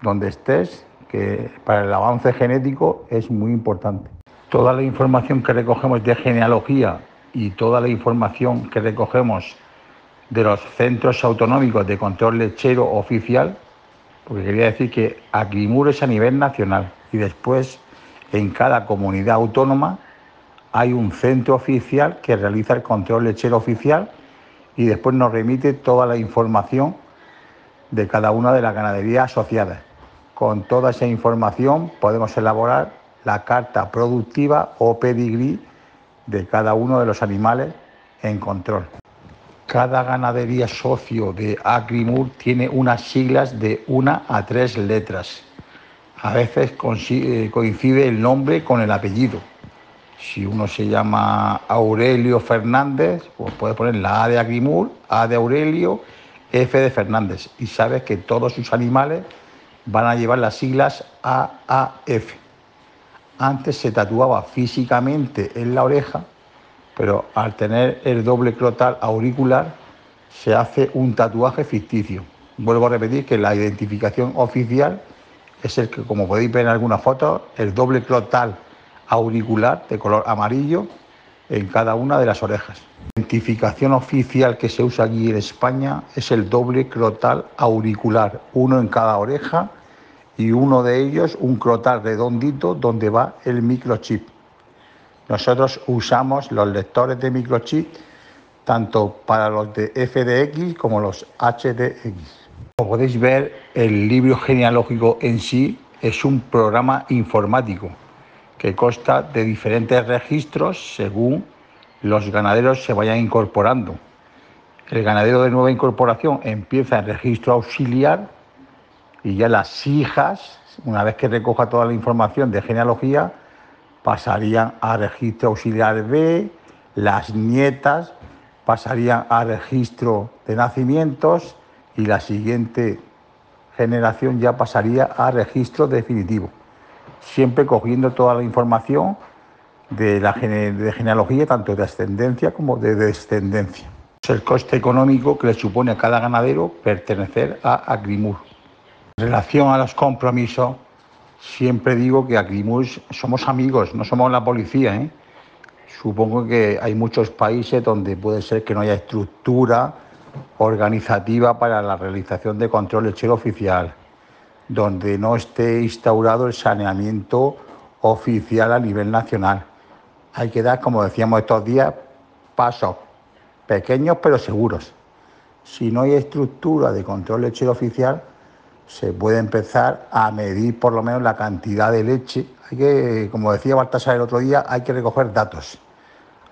donde 0.03 0.29
estés, 0.29 0.85
que 1.09 1.50
para 1.65 1.85
el 1.85 1.95
avance 1.95 2.33
genético 2.33 3.07
es 3.09 3.31
muy 3.31 3.53
importante. 3.53 4.11
Toda 4.50 4.73
la 4.73 4.83
información 4.83 5.43
que 5.43 5.53
recogemos 5.53 6.03
de 6.03 6.15
genealogía 6.17 7.00
y 7.33 7.50
toda 7.50 7.81
la 7.81 7.88
información 7.88 8.69
que 8.69 8.81
recogemos 8.81 9.57
de 10.31 10.43
los 10.43 10.61
centros 10.77 11.25
autonómicos 11.25 11.87
de 11.87 11.97
control 11.97 12.38
lechero 12.38 12.91
oficial, 12.91 13.57
porque 14.25 14.45
quería 14.45 14.67
decir 14.67 14.91
que 14.91 15.21
Agrimur 15.33 15.88
es 15.88 16.03
a 16.03 16.07
nivel 16.07 16.38
nacional 16.38 16.91
y 17.12 17.17
después 17.17 17.79
en 18.33 18.50
cada 18.50 18.85
comunidad 18.85 19.37
autónoma 19.37 19.99
hay 20.73 20.93
un 20.93 21.13
centro 21.13 21.55
oficial 21.55 22.21
que 22.23 22.37
realiza 22.37 22.75
el 22.75 22.83
control 22.83 23.25
lechero 23.25 23.57
oficial 23.57 24.11
y 24.77 24.87
después 24.87 25.15
nos 25.15 25.33
remite 25.33 25.73
toda 25.73 26.07
la 26.07 26.17
información 26.17 26.97
de 27.91 28.07
cada 28.07 28.31
una 28.31 28.53
de 28.53 28.63
las 28.63 28.75
ganaderías 28.75 29.31
asociadas. 29.31 29.81
Con 30.35 30.63
toda 30.63 30.91
esa 30.91 31.07
información 31.07 31.91
podemos 32.01 32.37
elaborar 32.37 32.93
la 33.25 33.45
carta 33.45 33.91
productiva 33.91 34.75
o 34.79 35.01
pedigrí 35.01 35.61
de 36.27 36.47
cada 36.47 36.75
uno 36.75 37.01
de 37.01 37.07
los 37.07 37.23
animales 37.23 37.73
en 38.23 38.39
control. 38.39 38.87
Cada 39.67 40.03
ganadería 40.03 40.69
socio 40.69 41.33
de 41.33 41.59
Agrimur 41.63 42.31
tiene 42.39 42.69
unas 42.69 43.03
siglas 43.03 43.59
de 43.59 43.85
una 43.87 44.23
a 44.29 44.47
tres 44.47 44.79
letras. 44.79 45.43
A 46.23 46.33
veces 46.33 46.73
eh, 46.73 47.51
coincide 47.53 48.09
el 48.09 48.21
nombre 48.21 48.65
con 48.65 48.81
el 48.81 48.91
apellido. 48.91 49.41
Si 50.21 50.45
uno 50.45 50.67
se 50.67 50.87
llama 50.87 51.61
Aurelio 51.69 52.41
Fernández, 52.41 53.23
pues 53.37 53.55
puede 53.55 53.75
poner 53.75 53.95
la 53.97 54.25
A 54.25 54.29
de 54.29 54.39
Agrimur, 54.39 54.91
A 55.09 55.29
de 55.29 55.37
Aurelio, 55.37 56.03
F 56.53 56.79
de 56.79 56.91
Fernández. 56.91 57.49
Y 57.59 57.67
sabes 57.67 58.03
que 58.03 58.17
todos 58.17 58.53
sus 58.53 58.73
animales 58.73 59.23
van 59.87 60.07
a 60.07 60.17
llevar 60.17 60.39
las 60.39 60.57
siglas 60.57 61.05
AAF. 61.23 62.33
Antes 63.39 63.77
se 63.77 63.93
tatuaba 63.93 64.43
físicamente 64.43 65.53
en 65.55 65.75
la 65.75 65.85
oreja, 65.85 66.25
pero 66.97 67.27
al 67.35 67.55
tener 67.55 68.01
el 68.05 68.25
doble 68.25 68.55
crotal 68.55 68.99
auricular 69.01 69.73
se 70.31 70.53
hace 70.55 70.91
un 70.95 71.15
tatuaje 71.15 71.63
ficticio. 71.63 72.25
Vuelvo 72.57 72.87
a 72.87 72.91
repetir 72.91 73.25
que 73.25 73.39
la 73.39 73.55
identificación 73.55 74.33
oficial 74.35 75.01
es 75.63 75.79
el 75.79 75.89
que, 75.89 76.03
como 76.03 76.27
podéis 76.27 76.51
ver 76.51 76.63
en 76.63 76.73
algunas 76.73 77.01
fotos, 77.01 77.43
el 77.57 77.73
doble 77.73 78.03
crotal 78.03 78.57
auricular 79.09 79.87
de 79.88 79.99
color 79.99 80.25
amarillo 80.27 80.87
en 81.49 81.67
cada 81.69 81.95
una 81.95 82.19
de 82.19 82.27
las 82.27 82.43
orejas. 82.43 82.81
La 83.17 83.23
identificación 83.23 83.93
oficial 83.93 84.59
que 84.59 84.69
se 84.69 84.83
usa 84.83 85.07
aquí 85.07 85.31
en 85.31 85.37
España 85.37 86.03
es 86.15 86.31
el 86.31 86.49
doble 86.49 86.88
crotal 86.88 87.47
auricular, 87.57 88.41
uno 88.53 88.79
en 88.79 88.88
cada 88.88 89.17
oreja 89.17 89.71
y 90.37 90.53
uno 90.53 90.83
de 90.83 91.00
ellos 91.00 91.37
un 91.41 91.57
crotal 91.57 92.03
redondito 92.03 92.75
donde 92.75 93.11
va 93.11 93.35
el 93.45 93.62
microchip. 93.62 94.29
Nosotros 95.29 95.81
usamos 95.87 96.53
los 96.53 96.69
lectores 96.69 97.19
de 97.19 97.31
microchip 97.31 97.88
tanto 98.65 99.17
para 99.25 99.49
los 99.49 99.73
de 99.73 99.88
FDX 99.88 100.79
como 100.79 101.00
los 101.00 101.27
HDX. 101.38 102.12
Como 102.77 102.91
podéis 102.91 103.19
ver, 103.19 103.53
el 103.75 104.09
libro 104.09 104.37
genealógico 104.37 105.19
en 105.23 105.41
sí 105.41 105.79
es 106.03 106.25
un 106.25 106.41
programa 106.41 107.07
informático 107.09 107.91
que 108.59 108.75
consta 108.75 109.23
de 109.23 109.45
diferentes 109.45 110.07
registros 110.07 110.97
según 110.97 111.45
los 112.03 112.31
ganaderos 112.31 112.85
se 112.85 112.93
vayan 112.93 113.19
incorporando. 113.19 113.97
El 114.91 115.03
ganadero 115.03 115.43
de 115.43 115.50
nueva 115.50 115.71
incorporación 115.71 116.41
empieza 116.43 116.99
en 116.99 117.07
registro 117.07 117.53
auxiliar 117.55 118.29
y 119.23 119.37
ya 119.37 119.49
las 119.49 119.87
hijas, 119.87 120.59
una 120.85 121.05
vez 121.05 121.17
que 121.17 121.29
recoja 121.29 121.69
toda 121.69 121.87
la 121.87 121.93
información 121.93 122.50
de 122.50 122.62
genealogía, 122.62 123.33
pasarían 124.03 124.75
a 124.81 124.97
registro 124.97 125.50
auxiliar 125.50 126.03
B, 126.05 126.50
las 126.95 127.35
nietas 127.35 128.12
pasarían 128.65 129.27
a 129.29 129.45
registro 129.45 130.31
de 130.47 130.57
nacimientos 130.57 131.57
y 131.97 132.07
la 132.07 132.21
siguiente 132.21 133.00
generación 133.77 134.41
ya 134.41 134.57
pasaría 134.57 135.05
a 135.05 135.31
registro 135.31 135.87
definitivo, 135.87 136.50
siempre 137.21 137.67
cogiendo 137.67 138.13
toda 138.13 138.35
la 138.35 138.43
información 138.43 139.17
de 139.91 140.21
la 140.21 140.33
genealogía, 140.33 141.47
tanto 141.47 141.75
de 141.75 141.83
ascendencia 141.83 142.53
como 142.53 142.77
de 142.77 142.95
descendencia. 142.95 143.89
Es 144.23 144.31
el 144.31 144.43
coste 144.43 144.77
económico 144.77 145.39
que 145.39 145.47
le 145.47 145.55
supone 145.55 145.91
a 145.91 145.97
cada 145.97 146.21
ganadero 146.21 146.73
pertenecer 146.83 147.61
a 147.63 147.75
Agrimur. 147.75 148.37
En 149.17 149.25
relación 149.25 149.69
a 149.69 149.79
los 149.79 149.95
compromisos, 149.95 150.77
siempre 151.41 151.97
digo 151.97 152.27
que 152.27 152.37
Agrimur 152.37 152.87
somos 153.11 153.49
amigos, 153.49 153.95
no 153.95 154.05
somos 154.05 154.31
la 154.31 154.45
policía. 154.45 154.97
¿eh? 154.97 155.11
Supongo 156.03 156.47
que 156.47 156.79
hay 156.81 156.95
muchos 156.95 157.31
países 157.31 157.83
donde 157.83 158.17
puede 158.17 158.43
ser 158.43 158.65
que 158.65 158.75
no 158.75 158.81
haya 158.81 158.95
estructura 158.95 159.95
organizativa 160.59 161.59
para 161.59 161.81
la 161.81 161.97
realización 161.97 162.59
de 162.59 162.69
control 162.69 163.05
lechero 163.05 163.35
oficial, 163.35 163.95
donde 164.69 165.19
no 165.19 165.37
esté 165.37 165.83
instaurado 165.83 166.47
el 166.47 166.53
saneamiento 166.53 167.57
oficial 168.01 168.73
a 168.73 168.79
nivel 168.79 169.11
nacional 169.11 169.65
hay 170.39 170.51
que 170.51 170.63
dar, 170.63 170.81
como 170.81 171.03
decíamos 171.03 171.41
estos 171.41 171.65
días, 171.65 171.93
pasos 172.55 172.95
pequeños 173.67 174.19
pero 174.23 174.39
seguros. 174.39 174.93
Si 175.65 175.91
no 175.91 176.03
hay 176.03 176.15
estructura 176.15 176.93
de 176.93 177.03
control 177.03 177.43
lechero 177.43 177.73
oficial, 177.73 178.23
se 178.87 179.13
puede 179.13 179.39
empezar 179.39 180.07
a 180.13 180.31
medir 180.31 180.79
por 180.79 180.93
lo 180.93 181.03
menos 181.03 181.23
la 181.23 181.37
cantidad 181.37 181.91
de 181.91 182.05
leche. 182.05 182.47
Hay 182.71 182.79
que, 182.79 183.29
como 183.33 183.53
decía 183.53 183.75
Baltasar 183.75 184.15
el 184.15 184.23
otro 184.23 184.39
día, 184.39 184.65
hay 184.69 184.83
que 184.83 184.93
recoger 184.93 185.33
datos. 185.33 185.77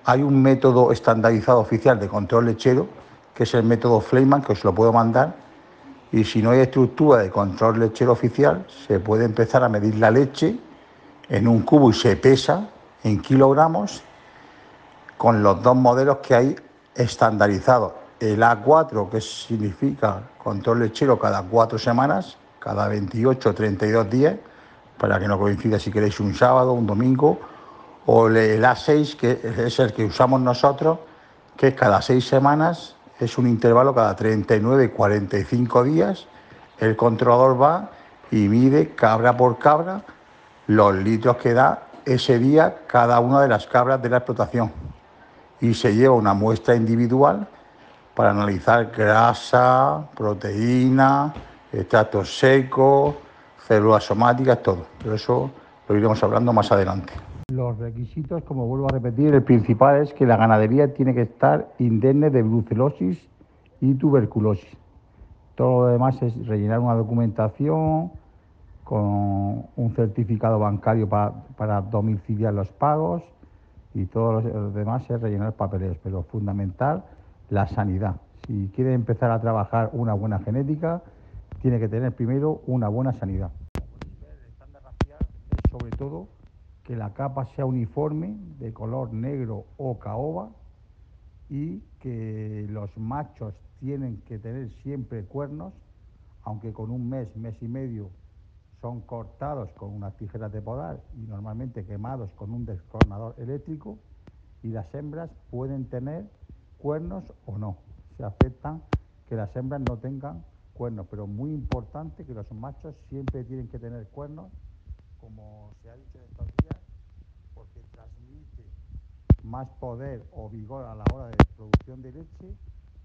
Hay 0.05 0.23
un 0.23 0.43
método 0.43 0.91
estandarizado 0.91 1.61
oficial 1.61 2.01
de 2.01 2.09
control 2.09 2.47
lechero, 2.47 2.89
que 3.35 3.45
es 3.45 3.55
el 3.55 3.63
método 3.63 4.01
Fleiman, 4.01 4.43
que 4.43 4.53
os 4.53 4.65
lo 4.65 4.75
puedo 4.75 4.93
mandar. 4.93 5.33
Y 6.13 6.25
si 6.25 6.41
no 6.41 6.51
hay 6.51 6.61
estructura 6.61 7.23
de 7.23 7.31
control 7.31 7.81
lechero 7.81 8.13
oficial, 8.13 8.67
se 8.87 9.01
puede 9.01 9.25
empezar 9.25 9.65
a 9.65 9.69
medir 9.69 9.97
la 9.97 10.11
leche 10.11 10.57
en 11.29 11.49
un 11.49 11.63
cubo 11.63 11.91
y 11.91 11.95
se 11.95 12.17
pesa 12.17 12.69
en 13.03 13.21
kilogramos 13.21 14.03
con 15.17 15.43
los 15.43 15.63
dos 15.63 15.77
modelos 15.77 16.19
que 16.19 16.35
hay 16.35 16.57
estandarizados. 16.95 17.93
El 18.21 18.43
A4, 18.43 19.11
que 19.11 19.21
significa 19.21 20.23
control 20.39 20.81
lechero 20.81 21.19
cada 21.19 21.43
cuatro 21.43 21.79
semanas, 21.79 22.39
cada 22.59 22.89
28 22.89 23.51
o 23.51 23.55
32 23.55 24.11
días, 24.11 24.37
para 24.99 25.21
que 25.21 25.29
no 25.29 25.39
coincida 25.39 25.79
si 25.79 25.91
queréis 25.91 26.19
un 26.21 26.35
sábado, 26.35 26.73
un 26.73 26.87
domingo, 26.87 27.39
o 28.07 28.29
el 28.29 28.65
A6, 28.65 29.17
que 29.17 29.41
es 29.67 29.79
el 29.79 29.93
que 29.93 30.05
usamos 30.05 30.41
nosotros, 30.41 30.99
que 31.57 31.69
es 31.69 31.75
cada 31.75 32.01
seis 32.01 32.27
semanas, 32.27 32.96
es 33.19 33.39
un 33.39 33.47
intervalo 33.47 33.95
cada 33.95 34.15
39 34.15 34.85
y 34.85 34.89
45 34.89 35.85
días, 35.85 36.27
el 36.79 36.97
controlador 36.97 37.61
va 37.61 37.91
y 38.31 38.49
mide 38.49 38.95
cabra 38.95 39.37
por 39.37 39.59
cabra 39.59 40.03
los 40.67 40.95
litros 40.95 41.37
que 41.37 41.55
da 41.55 41.85
ese 42.05 42.39
día 42.39 42.83
cada 42.87 43.21
una 43.21 43.41
de 43.41 43.49
las 43.49 43.67
cabras 43.67 44.03
de 44.03 44.11
la 44.11 44.19
explotación 44.19 44.73
y 45.61 45.75
se 45.75 45.95
lleva 45.95 46.15
una 46.15 46.35
muestra 46.35 46.75
individual 46.75 47.49
para 48.15 48.31
analizar 48.31 48.91
grasa, 48.91 50.07
proteína, 50.15 51.35
extractos 51.73 52.39
secos, 52.39 53.15
células 53.67 54.05
somáticas, 54.05 54.63
todo. 54.63 54.87
Pero 54.99 55.15
eso 55.15 55.51
lo 55.89 55.97
iremos 55.97 56.23
hablando 56.23 56.53
más 56.53 56.71
adelante. 56.73 57.13
Los 57.53 57.79
requisitos, 57.79 58.43
como 58.43 58.67
vuelvo 58.67 58.87
a 58.87 58.93
repetir, 58.95 59.33
el 59.33 59.45
principal 59.45 60.03
es 60.03 60.12
que 60.12 60.26
la 60.26 60.37
ganadería 60.37 60.93
tiene 60.95 61.15
que 61.15 61.23
estar 61.23 61.73
indemne 61.79 62.29
de 62.31 62.43
brucelosis 62.43 63.25
y 63.81 63.95
tuberculosis. 63.95 64.76
Todo 65.55 65.83
lo 65.83 65.93
demás 65.93 66.21
es 66.23 66.45
rellenar 66.49 66.81
una 66.81 66.95
documentación 66.95 68.11
con 68.83 69.67
un 69.76 69.93
certificado 69.95 70.59
bancario 70.59 71.09
para, 71.09 71.83
domiciliar 71.83 72.53
los 72.53 72.73
pagos 72.73 73.23
y 73.95 74.07
todo 74.07 74.41
lo 74.41 74.73
demás 74.73 75.09
es 75.09 75.21
rellenar 75.21 75.53
papeleos, 75.53 75.99
pero 76.03 76.25
fundamental 76.25 77.05
la 77.49 77.69
sanidad. 77.69 78.17
Si 78.45 78.73
quiere 78.75 78.93
empezar 78.93 79.31
a 79.31 79.41
trabajar 79.41 79.91
una 79.93 80.15
buena 80.15 80.41
genética, 80.41 81.00
tiene 81.62 81.79
que 81.79 81.88
tener 81.88 82.11
primero 82.11 82.62
una 82.67 82.88
buena 82.88 83.12
sanidad. 83.12 83.53
El 84.21 84.50
estándar 84.50 84.83
racial 84.83 85.21
es 85.53 85.71
sobre 85.71 85.91
todo 85.93 86.26
que 86.87 86.95
la 86.95 87.12
capa 87.12 87.47
sea 87.57 87.66
uniforme, 87.66 88.37
de 88.61 88.73
color 88.73 89.12
negro 89.12 89.66
o 89.76 89.99
caoba, 89.99 90.52
y 91.49 91.81
que 91.99 92.66
los 92.71 92.97
machos 92.97 93.55
tienen 93.81 94.23
que 94.23 94.38
tener 94.38 94.71
siempre 94.83 95.25
cuernos, 95.25 95.75
aunque 96.43 96.73
con 96.73 96.93
un 96.93 97.09
mes, 97.09 97.35
mes 97.37 97.61
y 97.61 97.66
medio 97.66 98.11
son 98.81 99.00
cortados 99.00 99.73
con 99.73 99.93
unas 99.93 100.16
tijeras 100.16 100.52
de 100.52 100.62
podar 100.62 101.02
y 101.16 101.26
normalmente 101.26 101.85
quemados 101.85 102.31
con 102.33 102.52
un 102.52 102.64
descornador 102.64 103.35
eléctrico, 103.38 103.99
y 104.62 104.69
las 104.69 104.95
hembras 104.95 105.31
pueden 105.50 105.87
tener 105.87 106.31
cuernos 106.78 107.25
o 107.47 107.59
no. 107.59 107.78
Se 108.16 108.25
aceptan 108.25 108.83
que 109.28 109.35
las 109.35 109.55
hembras 109.57 109.81
no 109.81 109.99
tengan 109.99 110.45
cuernos, 110.73 111.09
pero 111.11 111.26
muy 111.26 111.52
importante 111.52 112.25
que 112.25 112.33
los 112.33 112.50
machos 112.52 112.95
siempre 113.09 113.43
tienen 113.43 113.66
que 113.66 113.81
tener 113.81 114.07
cuernos, 114.09 114.52
como 115.21 115.73
se 115.83 115.90
ha 115.90 115.97
dicho 115.97 116.19
en 116.19 116.35
transmite 116.35 116.56
más 119.47 119.69
poder 119.81 120.23
o 120.33 120.49
vigor 120.49 120.85
a 120.87 120.95
la 120.95 121.05
hora 121.12 121.29
de 121.29 121.37
producción 121.57 122.03
de 122.03 122.12
leche 122.12 122.55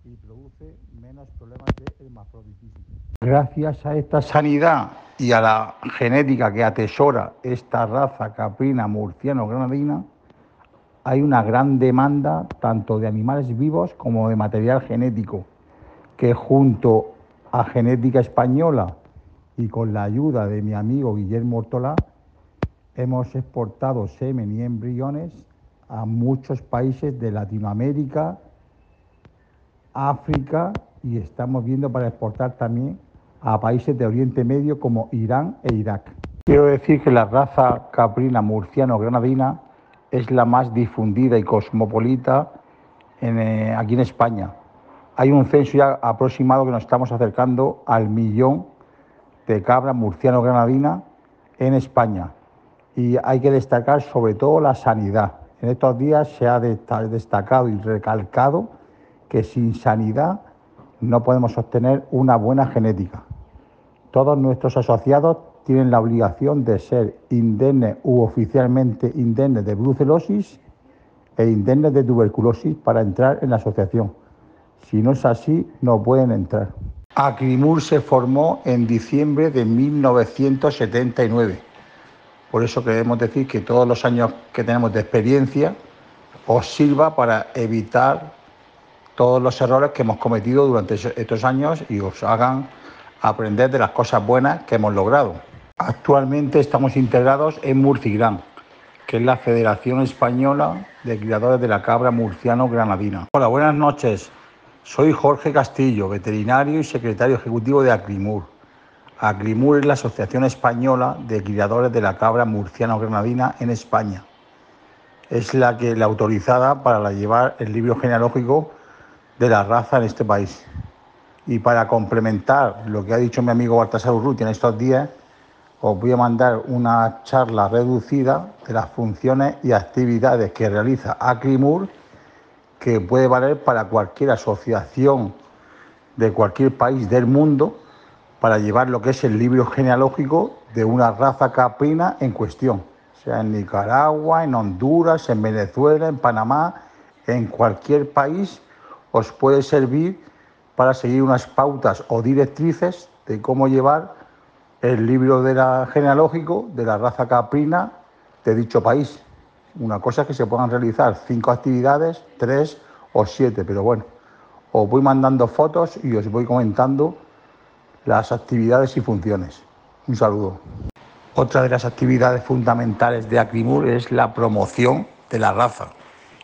y 0.04 0.16
produce 0.16 0.76
menos 1.00 1.30
problemas 1.38 1.68
de 1.78 2.06
hermafroditismo. 2.06 2.80
Gracias 3.22 3.86
a 3.86 3.96
esta 3.96 4.22
sanidad 4.22 4.92
y 5.20 5.32
a 5.32 5.42
la 5.42 5.76
genética 5.98 6.52
que 6.52 6.64
atesora 6.64 7.34
esta 7.44 7.86
raza 7.86 8.34
caprina 8.34 8.88
murciano-granadina, 8.88 10.04
hay 11.04 11.22
una 11.22 11.44
gran 11.44 11.78
demanda 11.78 12.48
tanto 12.60 13.00
de 13.00 13.08
animales 13.08 13.56
vivos 13.58 13.94
como 13.94 14.30
de 14.30 14.36
material 14.36 14.82
genético, 14.82 15.46
que 16.18 16.34
junto 16.34 17.14
a 17.52 17.64
Genética 17.66 18.20
Española 18.20 18.96
y 19.58 19.68
con 19.68 19.94
la 19.94 20.04
ayuda 20.04 20.48
de 20.48 20.62
mi 20.62 20.74
amigo 20.74 21.16
Guillermo 21.16 21.58
Ortolá, 21.58 21.96
hemos 22.96 23.36
exportado 23.36 24.08
semen 24.08 24.52
y 24.52 24.62
embriones 24.62 25.34
a 25.92 26.06
muchos 26.06 26.62
países 26.64 27.20
de 27.20 27.32
Latinoamérica, 27.32 28.40
África 29.94 30.74
y 31.04 31.18
estamos 31.18 31.64
viendo 31.64 31.92
para 31.92 32.08
exportar 32.08 32.54
también 32.54 32.98
a 33.42 33.60
países 33.60 33.96
de 33.98 34.08
Oriente 34.08 34.44
Medio 34.44 34.80
como 34.80 35.10
Irán 35.12 35.58
e 35.64 35.76
Irak. 35.76 36.10
Quiero 36.46 36.66
decir 36.66 37.04
que 37.04 37.12
la 37.12 37.26
raza 37.26 37.90
caprina 37.92 38.42
murciano-granadina 38.42 39.60
es 40.10 40.32
la 40.32 40.46
más 40.46 40.74
difundida 40.74 41.38
y 41.38 41.44
cosmopolita 41.44 42.54
eh, 43.22 43.76
aquí 43.78 43.94
en 43.94 44.00
España 44.00 44.52
hay 45.22 45.32
un 45.32 45.46
censo 45.46 45.78
ya 45.78 46.00
aproximado 46.02 46.66
que 46.66 46.72
nos 46.72 46.82
estamos 46.82 47.12
acercando 47.12 47.84
al 47.86 48.10
millón 48.10 48.66
de 49.46 49.62
cabras 49.62 49.96
murciano-granadina 49.96 51.04
en 51.60 51.76
España. 51.76 52.32
Y 52.96 53.18
hay 53.24 53.40
que 53.40 53.52
destacar 53.52 54.02
sobre 54.02 54.34
todo 54.34 54.60
la 54.60 54.74
sanidad. 54.74 55.34
En 55.62 55.70
estos 55.70 55.98
días 55.98 56.28
se 56.38 56.48
ha 56.48 56.60
destacado 56.60 57.70
y 57.70 57.78
recalcado 57.78 58.70
que 59.30 59.44
sin 59.44 59.76
sanidad 59.76 60.42
no 61.00 61.24
podemos 61.24 61.58
obtener 61.58 62.04
una 62.12 62.36
buena 62.36 62.68
genética. 62.68 63.24
Todos 64.10 64.38
nuestros 64.38 64.76
asociados 64.78 65.38
tienen 65.64 65.92
la 65.92 66.00
obligación 66.00 66.66
de 66.66 66.80
ser 66.80 67.18
indemnes 67.30 67.98
u 68.04 68.22
oficialmente 68.22 69.12
indemnes 69.16 69.64
de 69.64 69.76
brucelosis 69.76 70.60
e 71.38 71.46
indemnes 71.46 71.94
de 71.94 72.04
tuberculosis 72.04 72.76
para 72.76 73.02
entrar 73.02 73.40
en 73.42 73.52
la 73.52 73.58
asociación. 73.58 74.14
Si 74.88 75.02
no 75.02 75.12
es 75.12 75.24
así, 75.26 75.70
no 75.82 76.02
pueden 76.02 76.32
entrar. 76.32 76.70
Acrimur 77.16 77.82
se 77.82 78.02
formó 78.02 78.62
en 78.66 78.88
diciembre 78.88 79.52
de 79.52 79.66
1979. 79.66 81.71
Por 82.52 82.64
eso 82.64 82.84
queremos 82.84 83.18
decir 83.18 83.48
que 83.48 83.62
todos 83.62 83.88
los 83.88 84.04
años 84.04 84.34
que 84.52 84.64
tenemos 84.64 84.92
de 84.92 85.00
experiencia 85.00 85.74
os 86.46 86.68
sirva 86.68 87.16
para 87.16 87.48
evitar 87.56 88.34
todos 89.16 89.42
los 89.42 89.60
errores 89.62 89.92
que 89.92 90.02
hemos 90.02 90.18
cometido 90.18 90.68
durante 90.68 90.96
estos 90.96 91.44
años 91.46 91.84
y 91.88 92.00
os 92.02 92.22
hagan 92.24 92.68
aprender 93.22 93.72
de 93.72 93.80
las 93.80 93.92
cosas 93.92 94.26
buenas 94.26 94.64
que 94.64 94.76
hemos 94.76 94.94
logrado. 94.94 95.36
Actualmente 95.78 96.60
estamos 96.60 96.98
integrados 96.98 97.60
en 97.64 97.82
Murcigran, 97.82 98.42
que 99.08 99.18
es 99.18 99.24
la 99.24 99.38
Federación 99.38 100.02
Española 100.02 100.86
de 101.04 101.20
Criadores 101.20 101.62
de 101.62 101.68
la 101.68 101.82
Cabra 101.82 102.12
Murciano 102.12 102.68
Granadina. 102.68 103.28
Hola, 103.34 103.48
buenas 103.48 103.74
noches. 103.74 104.30
Soy 104.84 105.12
Jorge 105.14 105.54
Castillo, 105.54 106.10
veterinario 106.10 106.80
y 106.80 106.84
secretario 106.84 107.36
ejecutivo 107.36 107.82
de 107.82 107.92
Aclimur. 107.92 108.51
Aclimur 109.24 109.78
es 109.78 109.86
la 109.86 109.94
Asociación 109.94 110.46
Española 110.46 111.16
de 111.28 111.44
Criadores 111.44 111.92
de 111.92 112.02
la 112.02 112.18
Cabra 112.18 112.44
Murciano-Granadina 112.44 113.54
en 113.60 113.70
España. 113.70 114.24
Es 115.30 115.54
la 115.54 115.78
que 115.78 115.96
la 115.96 116.06
autorizada 116.06 116.82
para 116.82 117.12
llevar 117.12 117.56
el 117.60 117.72
libro 117.72 117.96
genealógico 118.00 118.72
de 119.38 119.48
la 119.48 119.64
raza 119.64 119.98
en 119.98 120.06
este 120.06 120.26
país. 120.26 120.66
Y 121.46 121.60
para 121.60 121.88
complementar 121.88 122.82
lo 122.88 123.06
que 123.06 123.14
ha 123.14 123.18
dicho 123.18 123.44
mi 123.44 123.52
amigo 123.52 123.78
Baltasar 123.78 124.12
Urruti 124.12 124.42
en 124.42 124.50
estos 124.50 124.76
días, 124.80 125.08
os 125.82 126.00
voy 126.00 126.14
a 126.14 126.18
mandar 126.18 126.60
una 126.66 127.22
charla 127.24 127.68
reducida 127.68 128.48
de 128.66 128.74
las 128.74 128.90
funciones 128.90 129.56
y 129.62 129.72
actividades 129.72 130.52
que 130.52 130.68
realiza 130.68 131.16
Aclimur 131.20 131.88
que 132.80 133.00
puede 133.00 133.28
valer 133.28 133.64
para 133.64 133.84
cualquier 133.84 134.32
asociación 134.32 135.32
de 136.18 136.34
cualquier 136.34 136.76
país 136.76 137.08
del 137.08 137.28
mundo 137.28 137.78
para 138.42 138.58
llevar 138.58 138.90
lo 138.90 139.04
que 139.04 139.12
es 139.12 139.24
el 139.24 139.38
libro 139.38 139.68
genealógico 139.68 140.58
de 140.74 140.84
una 140.84 141.12
raza 141.12 141.52
caprina 141.52 142.18
en 142.20 142.32
cuestión, 142.32 142.82
sea 143.24 143.42
en 143.42 143.52
Nicaragua, 143.52 144.44
en 144.44 144.56
Honduras, 144.56 145.30
en 145.30 145.44
Venezuela, 145.44 146.08
en 146.08 146.18
Panamá, 146.18 146.74
en 147.28 147.46
cualquier 147.46 148.12
país 148.12 148.60
os 149.12 149.32
puede 149.32 149.62
servir 149.62 150.20
para 150.76 150.96
seguir 150.96 151.22
unas 151.22 151.46
pautas 151.46 152.04
o 152.08 152.24
directrices 152.24 153.10
de 153.28 153.40
cómo 153.40 153.68
llevar 153.68 154.16
el 154.82 155.06
libro 155.06 155.44
de 155.44 155.54
la 155.54 155.88
genealógico 155.94 156.68
de 156.74 156.84
la 156.84 156.98
raza 156.98 157.28
caprina 157.28 157.92
de 158.44 158.56
dicho 158.56 158.82
país. 158.82 159.20
Una 159.80 160.00
cosa 160.00 160.24
es 160.24 160.30
que 160.30 160.34
se 160.34 160.48
puedan 160.48 160.72
realizar 160.72 161.16
cinco 161.28 161.52
actividades, 161.52 162.24
tres 162.40 162.82
o 163.14 163.24
siete, 163.24 163.64
pero 163.64 163.84
bueno, 163.84 164.04
os 164.72 164.90
voy 164.90 165.04
mandando 165.04 165.48
fotos 165.48 166.00
y 166.04 166.16
os 166.16 166.28
voy 166.32 166.46
comentando 166.46 167.16
las 168.06 168.32
actividades 168.32 168.98
y 168.98 169.02
funciones. 169.02 169.62
Un 170.08 170.16
saludo. 170.16 170.60
Otra 171.36 171.62
de 171.62 171.70
las 171.70 171.86
actividades 171.86 172.44
fundamentales 172.44 173.30
de 173.30 173.40
Acrimur 173.40 173.88
es 173.88 174.12
la 174.12 174.34
promoción 174.34 175.08
de 175.30 175.40
la 175.40 175.54
raza 175.54 175.90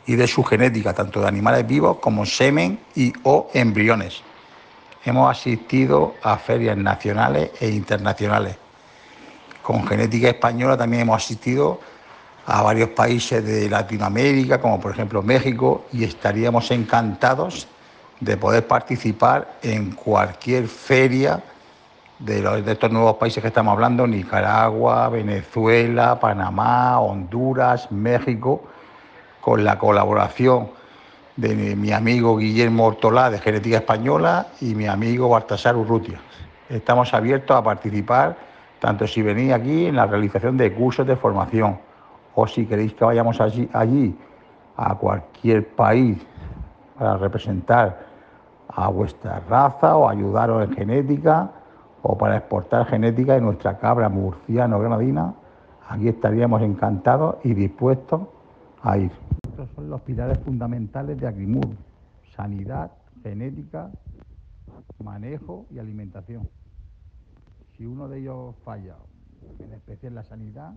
y 0.06 0.16
de 0.16 0.28
su 0.28 0.44
genética, 0.44 0.94
tanto 0.94 1.22
de 1.22 1.28
animales 1.28 1.68
vivos 1.68 1.98
como 2.00 2.26
semen 2.26 2.80
y 2.96 3.12
o 3.24 3.50
embriones. 3.54 4.22
Hemos 5.04 5.30
asistido 5.30 6.16
a 6.24 6.38
ferias 6.38 6.78
nacionales 6.78 7.52
e 7.60 7.70
internacionales. 7.70 8.56
Con 9.62 9.86
genética 9.86 10.30
española 10.30 10.78
también 10.78 11.02
hemos 11.02 11.24
asistido 11.24 11.80
a 12.46 12.62
varios 12.62 12.90
países 12.90 13.44
de 13.44 13.70
Latinoamérica, 13.70 14.62
como 14.62 14.80
por 14.80 14.92
ejemplo 14.92 15.22
México, 15.22 15.86
y 15.92 16.06
estaríamos 16.06 16.72
encantados 16.72 17.68
de 18.20 18.38
poder 18.38 18.66
participar 18.68 19.58
en 19.62 19.92
cualquier 19.92 20.68
feria 20.68 21.42
de, 22.20 22.42
de 22.62 22.72
estos 22.72 22.92
nuevos 22.92 23.18
países 23.18 23.42
que 23.42 23.50
estamos 23.50 23.74
hablando, 23.74 24.08
Nicaragua, 24.08 25.10
Venezuela, 25.10 26.20
Panamá, 26.20 27.00
Honduras, 27.00 27.92
México, 27.92 28.64
con 29.40 29.64
la 29.64 29.78
colaboración 29.78 30.70
de 31.36 31.76
mi 31.76 31.92
amigo 31.92 32.36
Guillermo 32.36 32.88
Ortolá 32.88 33.30
de 33.30 33.38
Genética 33.38 33.78
Española 33.78 34.48
y 34.60 34.74
mi 34.74 34.88
amigo 34.88 35.30
Baltasar 35.30 35.76
Urrutia. 35.76 36.20
Estamos 36.68 37.14
abiertos 37.14 37.56
a 37.56 37.64
participar, 37.64 38.36
tanto 38.80 39.06
si 39.06 39.22
venís 39.22 39.54
aquí 39.54 39.86
en 39.86 39.96
la 39.96 40.08
realización 40.08 40.58
de 40.58 40.74
cursos 40.74 41.06
de 41.06 41.16
formación, 41.16 41.80
o 42.34 42.48
si 42.48 42.66
queréis 42.66 42.94
que 42.94 43.06
vayamos 43.06 43.40
allí, 43.40 43.70
allí 43.72 44.18
a 44.76 44.96
cualquier 44.96 45.68
país 45.68 46.18
para 46.98 47.18
representar 47.18 48.07
a 48.78 48.90
vuestra 48.90 49.40
raza 49.40 49.98
o 49.98 50.08
ayudaros 50.08 50.70
en 50.70 50.76
genética 50.76 51.50
o 52.04 52.16
para 52.16 52.38
exportar 52.38 52.86
genética 52.86 53.34
de 53.34 53.42
nuestra 53.42 53.80
cabra 53.80 54.08
murciano-granadina, 54.08 55.34
aquí 55.90 56.08
estaríamos 56.08 56.62
encantados 56.62 57.38
y 57.44 57.56
dispuestos 57.56 58.22
a 58.84 59.00
ir. 59.00 59.12
Estos 59.50 59.68
son 59.72 59.90
los 59.90 60.00
pilares 60.02 60.38
fundamentales 60.46 61.20
de 61.20 61.28
Agrimur, 61.28 61.70
sanidad, 62.36 62.92
genética, 63.24 63.90
manejo 65.04 65.66
y 65.72 65.80
alimentación. 65.80 66.48
Si 67.76 67.84
uno 67.84 68.08
de 68.08 68.20
ellos 68.20 68.56
falla, 68.64 68.96
en 69.58 69.74
especial 69.74 70.14
la 70.14 70.24
sanidad, 70.24 70.74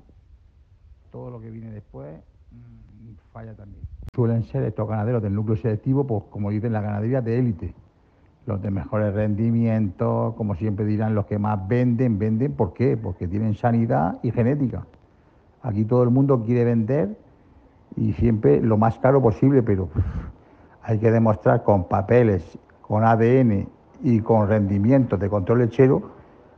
todo 1.13 1.31
lo 1.31 1.39
que 1.39 1.51
viene 1.51 1.71
después 1.71 2.19
mm, 2.51 3.13
falla 3.31 3.55
también. 3.55 3.85
Suelen 4.15 4.43
ser 4.45 4.65
estos 4.65 4.89
ganaderos 4.89 5.23
del 5.23 5.35
núcleo 5.35 5.59
selectivo, 5.59 6.07
pues 6.07 6.25
como 6.31 6.49
dicen, 6.49 6.73
la 6.73 6.81
ganadería 6.81 7.21
de 7.21 7.39
élite. 7.39 7.75
Los 8.47 8.63
de 8.63 8.71
mejores 8.71 9.15
rendimientos, 9.15 10.35
como 10.35 10.55
siempre 10.55 10.85
dirán, 10.85 11.15
los 11.15 11.27
que 11.27 11.39
más 11.39 11.69
venden, 11.69 12.19
venden, 12.19 12.53
¿por 12.53 12.73
qué? 12.73 12.97
Porque 12.97 13.29
tienen 13.29 13.55
sanidad 13.55 14.19
y 14.23 14.31
genética. 14.31 14.87
Aquí 15.63 15.85
todo 15.85 16.03
el 16.03 16.11
mundo 16.11 16.43
quiere 16.43 16.65
vender 16.65 17.17
y 17.97 18.13
siempre 18.15 18.61
lo 18.61 18.77
más 18.79 18.99
caro 18.99 19.21
posible, 19.21 19.63
pero 19.63 19.89
hay 20.83 20.99
que 20.99 21.11
demostrar 21.11 21.63
con 21.63 21.85
papeles, 21.85 22.59
con 22.81 23.05
ADN 23.05 23.69
y 24.03 24.21
con 24.21 24.49
rendimientos 24.49 25.21
de 25.21 25.29
control 25.29 25.61
lechero 25.61 26.11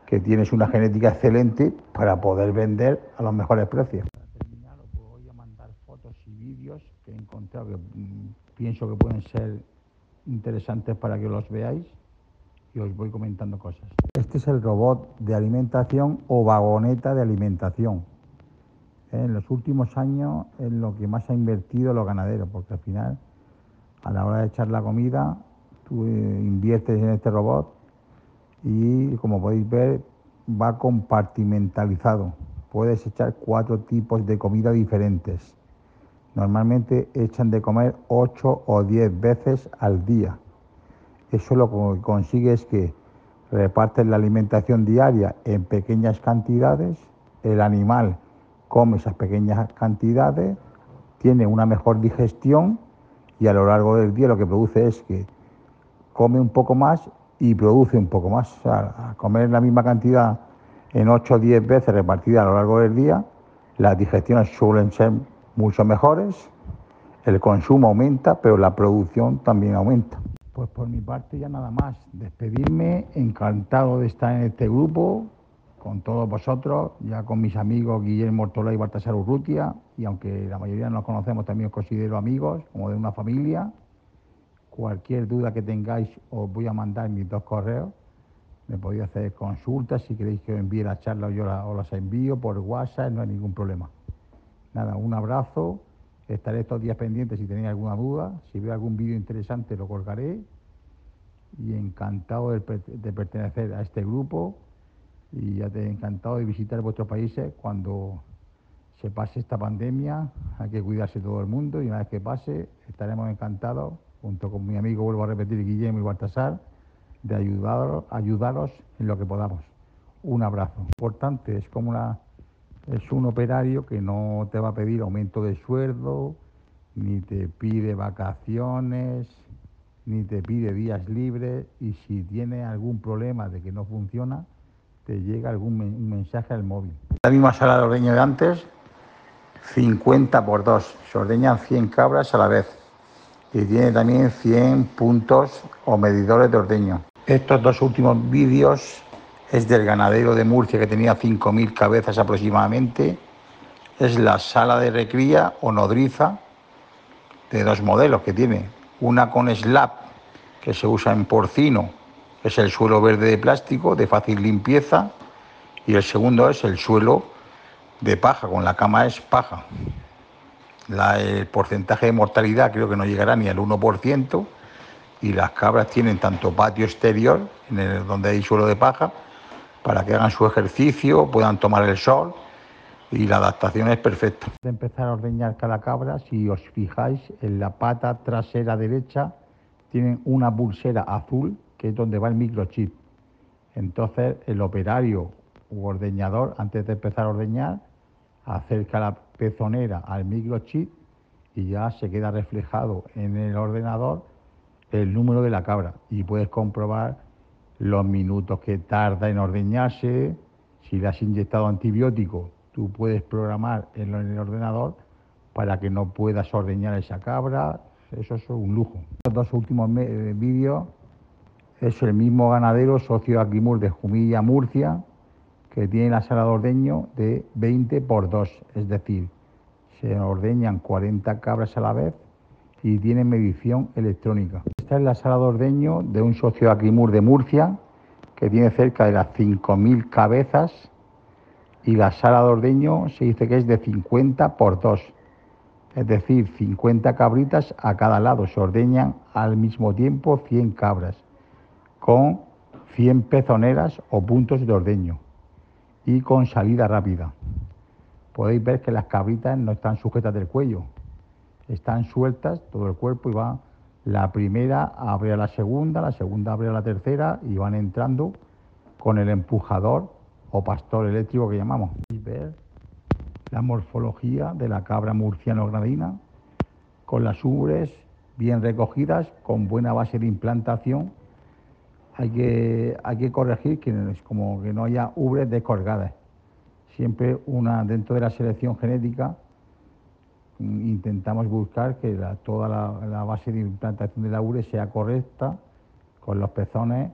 que 0.07 0.21
tienes 0.21 0.53
una 0.53 0.69
genética 0.69 1.09
excelente 1.09 1.73
para 1.93 2.21
poder 2.21 2.53
vender 2.53 3.01
a 3.17 3.23
los 3.23 3.35
mejores 3.35 3.67
precios. 3.69 4.07
Para 4.13 4.27
terminar, 4.39 4.77
voy 4.93 5.29
a 5.29 5.33
mandar 5.33 5.71
fotos 5.87 6.17
y 6.27 6.35
vídeos 6.35 6.83
que 7.05 7.13
he 7.13 7.17
encontrado 7.17 7.67
que 7.67 7.77
mm, 7.77 8.35
pienso 8.55 8.89
que 8.89 8.97
pueden 8.97 9.23
ser 9.23 9.59
interesantes 10.27 10.97
para 10.97 11.19
que 11.19 11.29
los 11.29 11.49
veáis 11.51 11.87
y 12.75 12.79
os 12.79 12.95
voy 12.97 13.11
comentando 13.11 13.59
cosas. 13.59 13.89
Este 14.19 14.39
es 14.39 14.49
el 14.49 14.63
robot 14.63 15.19
de 15.19 15.35
alimentación 15.35 16.21
o 16.29 16.45
vagoneta 16.45 17.15
de 17.15 17.23
alimentación. 17.23 18.05
En 19.11 19.35
los 19.35 19.51
últimos 19.51 19.97
años 19.99 20.47
es 20.59 20.73
lo 20.73 20.97
que 20.97 21.07
más 21.07 21.29
ha 21.29 21.35
invertido 21.35 21.93
los 21.93 22.07
ganaderos, 22.07 22.49
porque 22.51 22.75
al 22.75 22.81
final, 22.81 23.19
a 24.05 24.11
la 24.11 24.25
hora 24.25 24.39
de 24.39 24.47
echar 24.47 24.69
la 24.69 24.81
comida, 24.81 25.37
tú 25.87 26.07
eh, 26.07 26.11
inviertes 26.11 26.99
en 26.99 27.11
este 27.11 27.31
robot 27.31 27.75
y 28.65 29.15
como 29.17 29.41
podéis 29.41 29.69
ver 29.69 30.01
va 30.49 30.79
compartimentalizado. 30.79 32.33
Puedes 32.71 33.07
echar 33.07 33.35
cuatro 33.35 33.81
tipos 33.81 34.25
de 34.25 34.39
comida 34.39 34.73
diferentes. 34.73 35.55
Normalmente 36.35 37.09
echan 37.15 37.51
de 37.51 37.61
comer 37.61 37.95
ocho 38.09 38.63
o 38.67 38.83
diez 38.83 39.13
veces 39.21 39.69
al 39.79 40.05
día. 40.07 40.39
Eso 41.31 41.55
lo 41.55 41.71
que 41.71 42.01
consigue 42.01 42.53
es 42.53 42.65
que 42.65 42.95
reparten 43.51 44.11
la 44.11 44.17
alimentación 44.17 44.85
diaria 44.85 45.35
en 45.45 45.65
pequeñas 45.65 46.21
cantidades, 46.21 46.99
el 47.43 47.61
animal 47.61 48.17
come 48.69 48.97
esas 48.97 49.15
pequeñas 49.15 49.71
cantidades, 49.75 50.57
tiene 51.19 51.47
una 51.47 51.67
mejor 51.67 52.01
digestión 52.01 52.79
y 53.39 53.47
a 53.47 53.53
lo 53.53 53.67
largo 53.67 53.97
del 53.97 54.15
día 54.15 54.29
lo 54.29 54.39
que 54.39 54.47
produce 54.47 54.87
es 54.87 55.03
que 55.03 55.27
come 56.15 56.41
un 56.41 56.49
poco 56.49 56.75
más 56.75 57.11
y 57.39 57.55
produce 57.55 57.99
un 57.99 58.07
poco 58.07 58.31
más. 58.31 58.57
O 58.59 58.63
sea, 58.63 59.15
comer 59.19 59.51
la 59.51 59.61
misma 59.61 59.85
cantidad 59.85 60.41
en 60.95 61.09
8 61.09 61.35
o 61.35 61.39
10 61.39 61.67
veces 61.67 61.95
repartida 61.95 62.43
a 62.43 62.45
lo 62.47 62.55
largo 62.55 62.81
del 62.81 62.95
día, 62.95 63.25
las 63.77 63.99
digestiones 63.99 64.49
suelen 64.57 64.91
ser 64.93 65.13
mucho 65.57 65.85
mejores, 65.85 66.49
el 67.25 67.41
consumo 67.41 67.89
aumenta, 67.89 68.41
pero 68.41 68.57
la 68.57 68.75
producción 68.75 69.39
también 69.39 69.75
aumenta. 69.75 70.19
Pues 70.53 70.69
por 70.71 70.89
mi 70.89 71.01
parte 71.01 71.39
ya 71.39 71.49
nada 71.49 71.71
más, 71.71 71.97
despedirme, 72.13 73.07
encantado 73.15 74.01
de 74.01 74.07
estar 74.07 74.37
en 74.37 74.43
este 74.43 74.69
grupo, 74.69 75.27
con 75.79 76.01
todos 76.01 76.29
vosotros, 76.29 76.93
ya 77.01 77.25
con 77.25 77.41
mis 77.41 77.57
amigos 77.57 78.05
Guillermo 78.05 78.45
Ortola 78.45 78.73
y 78.73 78.77
Baltasar 78.77 79.15
Urrutia, 79.15 79.75
y 79.97 80.05
aunque 80.05 80.47
la 80.49 80.59
mayoría 80.59 80.89
no 80.89 80.97
nos 80.97 81.05
conocemos, 81.05 81.45
también 81.45 81.67
os 81.67 81.73
considero 81.73 82.17
amigos, 82.17 82.63
como 82.73 82.91
de 82.91 82.97
una 82.97 83.13
familia. 83.13 83.73
Cualquier 84.71 85.27
duda 85.27 85.53
que 85.53 85.61
tengáis 85.61 86.09
os 86.31 86.53
voy 86.53 86.67
a 86.67 86.73
mandar 86.73 87.09
mis 87.09 87.29
dos 87.29 87.43
correos. 87.43 87.91
Me 88.69 88.79
podéis 88.79 89.03
hacer 89.03 89.35
consultas 89.35 90.03
si 90.03 90.15
queréis 90.15 90.41
que 90.43 90.55
os 90.55 90.61
envíe 90.61 90.85
la 90.85 91.01
charla 91.01 91.27
o 91.27 91.31
yo 91.31 91.45
os 91.45 91.77
las 91.77 91.93
envío 91.93 92.37
por 92.37 92.59
WhatsApp, 92.59 93.11
no 93.11 93.21
hay 93.21 93.29
ningún 93.29 93.53
problema. 93.53 93.91
Nada, 94.75 94.97
un 94.97 95.15
abrazo. 95.15 95.81
Estaré 96.29 96.61
estos 96.61 96.81
días 96.81 96.97
pendientes 96.97 97.39
si 97.39 97.47
tenéis 97.47 97.69
alguna 97.69 97.95
duda. 97.95 98.33
Si 98.53 98.61
veo 98.61 98.73
algún 98.73 98.97
vídeo 98.97 99.17
interesante 99.17 99.77
lo 99.77 99.87
colgaré. 99.89 100.41
Y 101.59 101.75
encantado 101.75 102.51
de, 102.53 102.61
de 102.87 103.13
pertenecer 103.13 103.75
a 103.75 103.83
este 103.83 104.03
grupo. 104.03 104.57
Y 105.33 105.57
ya 105.57 105.71
te 105.71 105.87
encantado 105.87 106.37
de 106.37 106.45
visitar 106.45 106.81
vuestros 106.81 107.09
países 107.09 107.53
cuando 107.61 108.23
se 109.03 109.11
pase 109.11 109.41
esta 109.41 109.59
pandemia. 109.59 110.31
Hay 110.59 110.71
que 110.71 110.83
cuidarse 110.83 111.21
todo 111.21 111.41
el 111.41 111.47
mundo 111.47 111.83
y 111.83 111.89
una 111.89 111.99
vez 111.99 112.09
que 112.09 112.21
pase 112.21 112.69
estaremos 112.89 113.29
encantados 113.29 113.95
junto 114.23 114.51
con 114.51 114.65
mi 114.65 114.77
amigo, 114.77 115.03
vuelvo 115.03 115.25
a 115.25 115.27
repetir, 115.27 115.65
Guillermo 115.65 115.99
y 115.99 116.03
Baltasar, 116.03 116.61
de 117.25 117.35
ayudaros, 117.35 118.05
ayudaros 118.11 118.71
en 119.01 119.09
lo 119.09 119.19
que 119.19 119.27
podamos. 119.27 119.65
Un 120.23 120.45
abrazo. 120.45 120.83
Importante, 120.97 121.59
es 121.59 121.69
como 121.69 121.91
una, 121.91 122.21
es 122.87 123.13
un 123.13 123.27
operario 123.27 123.87
que 123.87 124.01
no 124.01 124.49
te 124.51 124.59
va 124.59 124.69
a 124.69 124.75
pedir 124.75 125.01
aumento 125.03 125.43
de 125.43 125.57
sueldo, 125.65 126.35
ni 126.95 127.21
te 127.21 127.49
pide 127.49 127.95
vacaciones, 127.95 129.29
ni 130.05 130.25
te 130.25 130.43
pide 130.43 130.73
días 130.73 131.09
libres 131.09 131.67
y 131.81 131.93
si 131.93 132.23
tiene 132.23 132.65
algún 132.65 133.01
problema 133.01 133.49
de 133.49 133.63
que 133.63 133.73
no 133.73 133.85
funciona, 133.85 134.45
te 135.07 135.21
llega 135.21 135.51
algún 135.51 136.09
mensaje 136.09 136.55
al 136.55 136.65
móvil. 136.65 136.93
La 137.23 137.31
misma 137.31 137.53
sala 137.53 137.79
de 137.79 137.85
ordeño 137.85 138.13
de 138.13 138.21
antes, 138.21 138.67
50 139.75 140.45
por 140.45 140.65
2, 140.65 140.99
se 141.11 141.19
ordeñan 141.19 141.59
100 141.59 141.89
cabras 141.89 142.35
a 142.35 142.39
la 142.39 142.49
vez 142.49 142.67
y 143.53 143.65
tiene 143.65 143.93
también 143.93 144.31
100 144.31 144.85
puntos 144.97 145.63
o 145.85 145.97
medidores 145.97 146.51
de 146.51 146.57
ordeño. 146.57 147.03
Estos 147.27 147.63
dos 147.63 147.81
últimos 147.83 148.31
vídeos 148.31 149.03
es 149.53 149.69
del 149.69 149.85
ganadero 149.85 150.35
de 150.35 150.45
Murcia 150.45 150.81
que 150.81 150.87
tenía 150.89 151.17
5.000 151.17 151.75
cabezas 151.75 152.19
aproximadamente. 152.19 153.17
Es 154.01 154.19
la 154.19 154.39
sala 154.39 154.81
de 154.81 154.91
recría 154.91 155.53
o 155.61 155.71
nodriza 155.71 156.39
de 157.51 157.63
dos 157.63 157.81
modelos 157.83 158.23
que 158.23 158.33
tiene. 158.33 158.69
Una 159.01 159.31
con 159.31 159.55
slab 159.55 159.91
que 160.61 160.75
se 160.75 160.87
usa 160.87 161.13
en 161.13 161.27
porcino, 161.27 161.91
es 162.43 162.59
el 162.59 162.71
suelo 162.71 163.01
verde 163.01 163.27
de 163.27 163.39
plástico 163.39 163.95
de 163.95 164.07
fácil 164.07 164.43
limpieza. 164.43 165.11
Y 165.87 165.95
el 165.95 166.03
segundo 166.03 166.49
es 166.49 166.65
el 166.65 166.79
suelo 166.79 167.25
de 168.01 168.17
paja, 168.17 168.49
con 168.49 168.65
la 168.65 168.75
cama 168.75 169.07
es 169.07 169.21
paja 169.21 169.65
el 170.89 171.47
porcentaje 171.47 172.07
de 172.07 172.13
mortalidad 172.13 172.73
creo 172.73 172.89
que 172.89 172.97
no 172.97 173.05
llegará 173.05 173.37
ni 173.37 173.49
al 173.49 173.59
1% 173.59 174.47
y 175.23 175.33
las 175.33 175.51
cabras 175.53 175.89
tienen 175.89 176.19
tanto 176.19 176.53
patio 176.53 176.85
exterior, 176.85 177.49
en 177.71 177.79
el, 177.79 178.07
donde 178.07 178.31
hay 178.31 178.43
suelo 178.43 178.67
de 178.67 178.75
paja, 178.75 179.13
para 179.83 180.05
que 180.05 180.15
hagan 180.15 180.31
su 180.31 180.47
ejercicio, 180.47 181.31
puedan 181.31 181.59
tomar 181.59 181.89
el 181.89 181.97
sol 181.97 182.35
y 183.11 183.27
la 183.27 183.37
adaptación 183.37 183.89
es 183.89 183.99
perfecta. 183.99 184.47
De 184.63 184.71
empezar 184.71 185.09
a 185.09 185.13
ordeñar 185.13 185.57
cada 185.57 185.81
cabra, 185.81 186.19
si 186.19 186.49
os 186.49 186.61
fijáis, 186.71 187.21
en 187.43 187.59
la 187.59 187.71
pata 187.71 188.19
trasera 188.25 188.77
derecha 188.77 189.35
tienen 189.91 190.21
una 190.25 190.55
pulsera 190.55 191.03
azul 191.03 191.57
que 191.77 191.89
es 191.89 191.95
donde 191.95 192.19
va 192.19 192.29
el 192.29 192.35
microchip. 192.35 192.95
Entonces 193.75 194.37
el 194.47 194.61
operario 194.61 195.31
u 195.71 195.87
ordeñador, 195.87 196.55
antes 196.59 196.87
de 196.87 196.95
empezar 196.95 197.27
a 197.27 197.31
ordeñar, 197.31 197.81
acerca 198.45 199.01
la 199.01 199.17
pezonera 199.37 199.99
al 199.99 200.25
microchip 200.25 200.91
y 201.55 201.69
ya 201.69 201.91
se 201.91 202.11
queda 202.11 202.31
reflejado 202.31 203.05
en 203.15 203.37
el 203.37 203.57
ordenador 203.57 204.25
el 204.91 205.13
número 205.13 205.43
de 205.43 205.51
la 205.51 205.63
cabra 205.63 205.95
y 206.11 206.23
puedes 206.23 206.49
comprobar 206.49 207.19
los 207.83 208.05
minutos 208.05 208.61
que 208.61 208.79
tarda 208.79 209.29
en 209.29 209.39
ordeñarse, 209.39 210.37
si 210.83 211.01
le 211.01 211.09
has 211.09 211.21
inyectado 211.21 211.67
antibiótico, 211.67 212.51
tú 212.71 212.89
puedes 212.93 213.23
programar 213.23 213.89
en 213.97 214.15
el 214.15 214.39
ordenador 214.39 214.95
para 215.53 215.81
que 215.81 215.91
no 215.91 216.11
puedas 216.11 216.55
ordeñar 216.55 216.95
esa 216.95 217.19
cabra, 217.19 217.81
eso 218.13 218.37
es 218.37 218.49
un 218.49 218.73
lujo. 218.73 219.03
Los 219.25 219.35
dos 219.35 219.53
últimos 219.53 219.91
eh, 219.99 220.33
vídeos 220.37 220.85
es 221.81 222.01
el 222.05 222.15
mismo 222.15 222.51
ganadero, 222.51 223.01
socio 223.01 223.41
Agrimur 223.41 223.81
de 223.81 223.91
Jumilla, 223.91 224.43
Murcia, 224.43 225.03
que 225.71 225.89
tiene 225.89 226.11
la 226.11 226.23
sala 226.23 226.45
de 226.45 226.51
ordeño 226.51 227.09
de 227.17 227.45
20 227.57 228.01
por 228.03 228.31
2, 228.31 228.49
es 228.77 228.89
decir, 228.89 229.29
se 230.01 230.21
ordeñan 230.21 230.79
40 230.79 231.41
cabras 231.41 231.77
a 231.77 231.81
la 231.81 231.93
vez 231.93 232.15
y 232.83 232.99
tiene 232.99 233.25
medición 233.25 233.89
electrónica. 233.95 234.63
Esta 234.79 234.97
es 234.97 235.03
la 235.03 235.15
sala 235.15 235.37
de 235.37 235.43
ordeño 235.43 236.03
de 236.03 236.21
un 236.21 236.35
socio 236.35 236.71
Aquimur 236.71 237.13
de 237.13 237.21
Murcia 237.21 237.79
que 238.35 238.51
tiene 238.51 238.71
cerca 238.71 239.07
de 239.07 239.13
las 239.13 239.29
5.000 239.35 240.11
cabezas 240.11 240.91
y 241.85 241.95
la 241.97 242.11
sala 242.11 242.43
de 242.43 242.49
ordeño 242.49 243.09
se 243.11 243.25
dice 243.25 243.49
que 243.49 243.57
es 243.57 243.67
de 243.67 243.79
50 243.79 244.57
por 244.57 244.81
2, 244.81 245.01
es 245.95 246.07
decir, 246.07 246.49
50 246.57 247.15
cabritas 247.15 247.75
a 247.79 247.97
cada 247.97 248.19
lado. 248.21 248.47
Se 248.47 248.59
ordeñan 248.61 249.15
al 249.33 249.57
mismo 249.57 249.95
tiempo 249.95 250.43
100 250.49 250.73
cabras 250.73 251.17
con 251.99 252.41
100 252.95 253.23
pezoneras 253.23 254.03
o 254.11 254.21
puntos 254.25 254.67
de 254.67 254.73
ordeño 254.73 255.19
y 256.05 256.21
con 256.21 256.47
salida 256.47 256.89
rápida. 256.89 257.33
podéis 258.33 258.65
ver 258.65 258.81
que 258.81 258.91
las 258.91 259.05
cabritas 259.07 259.57
no 259.59 259.73
están 259.73 259.99
sujetas 259.99 260.35
del 260.35 260.49
cuello, 260.49 260.85
están 261.73 262.05
sueltas 262.05 262.61
todo 262.71 262.87
el 262.87 262.95
cuerpo 262.95 263.31
y 263.31 263.33
va 263.33 263.59
la 264.05 264.33
primera 264.33 264.85
abre 264.85 265.33
a 265.33 265.37
la 265.37 265.49
segunda, 265.49 266.01
la 266.01 266.13
segunda 266.13 266.53
abre 266.53 266.69
a 266.69 266.73
la 266.73 266.83
tercera 266.83 267.39
y 267.43 267.55
van 267.55 267.75
entrando 267.75 268.33
con 268.99 269.19
el 269.19 269.29
empujador 269.29 270.13
o 270.51 270.63
pastor 270.63 271.07
eléctrico 271.07 271.49
que 271.49 271.57
llamamos. 271.57 271.91
Podéis 272.09 272.25
ver 272.25 272.55
la 273.51 273.63
morfología 273.63 274.53
de 274.55 274.69
la 274.69 274.85
cabra 274.85 275.15
murciano-gradina 275.15 276.19
con 277.07 277.25
las 277.25 277.43
ubres 277.45 277.91
bien 278.37 278.61
recogidas, 278.61 279.33
con 279.43 279.69
buena 279.69 279.93
base 279.93 280.19
de 280.19 280.27
implantación. 280.27 281.13
Hay 282.17 282.31
que, 282.31 282.97
hay 283.05 283.17
que 283.17 283.33
corregir 283.33 283.79
que 283.81 284.17
como 284.25 284.63
que 284.63 284.73
no 284.73 284.85
haya 284.85 285.13
ubres 285.15 285.49
descolgadas. 285.49 286.13
Siempre 286.97 287.39
una 287.47 287.85
dentro 287.85 288.15
de 288.15 288.21
la 288.21 288.31
selección 288.31 288.77
genética 288.79 289.37
intentamos 290.63 291.49
buscar 291.49 291.97
que 291.97 292.17
toda 292.45 292.69
la, 292.69 293.25
base 293.25 293.53
de 293.53 293.61
implantación 293.61 294.25
de 294.25 294.31
la 294.31 294.41
ubre 294.41 294.63
sea 294.65 294.91
correcta, 294.91 295.59
con 296.21 296.39
los 296.39 296.51
pezones 296.51 297.11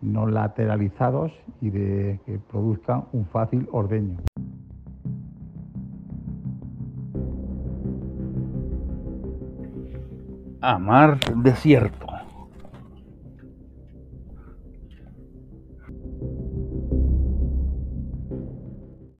no 0.00 0.26
lateralizados 0.26 1.32
y 1.60 1.70
de 1.70 2.20
que 2.24 2.38
produzcan 2.38 3.04
un 3.12 3.26
fácil 3.26 3.68
ordeño. 3.72 4.18
Amar 10.60 11.18
desierto. 11.36 12.15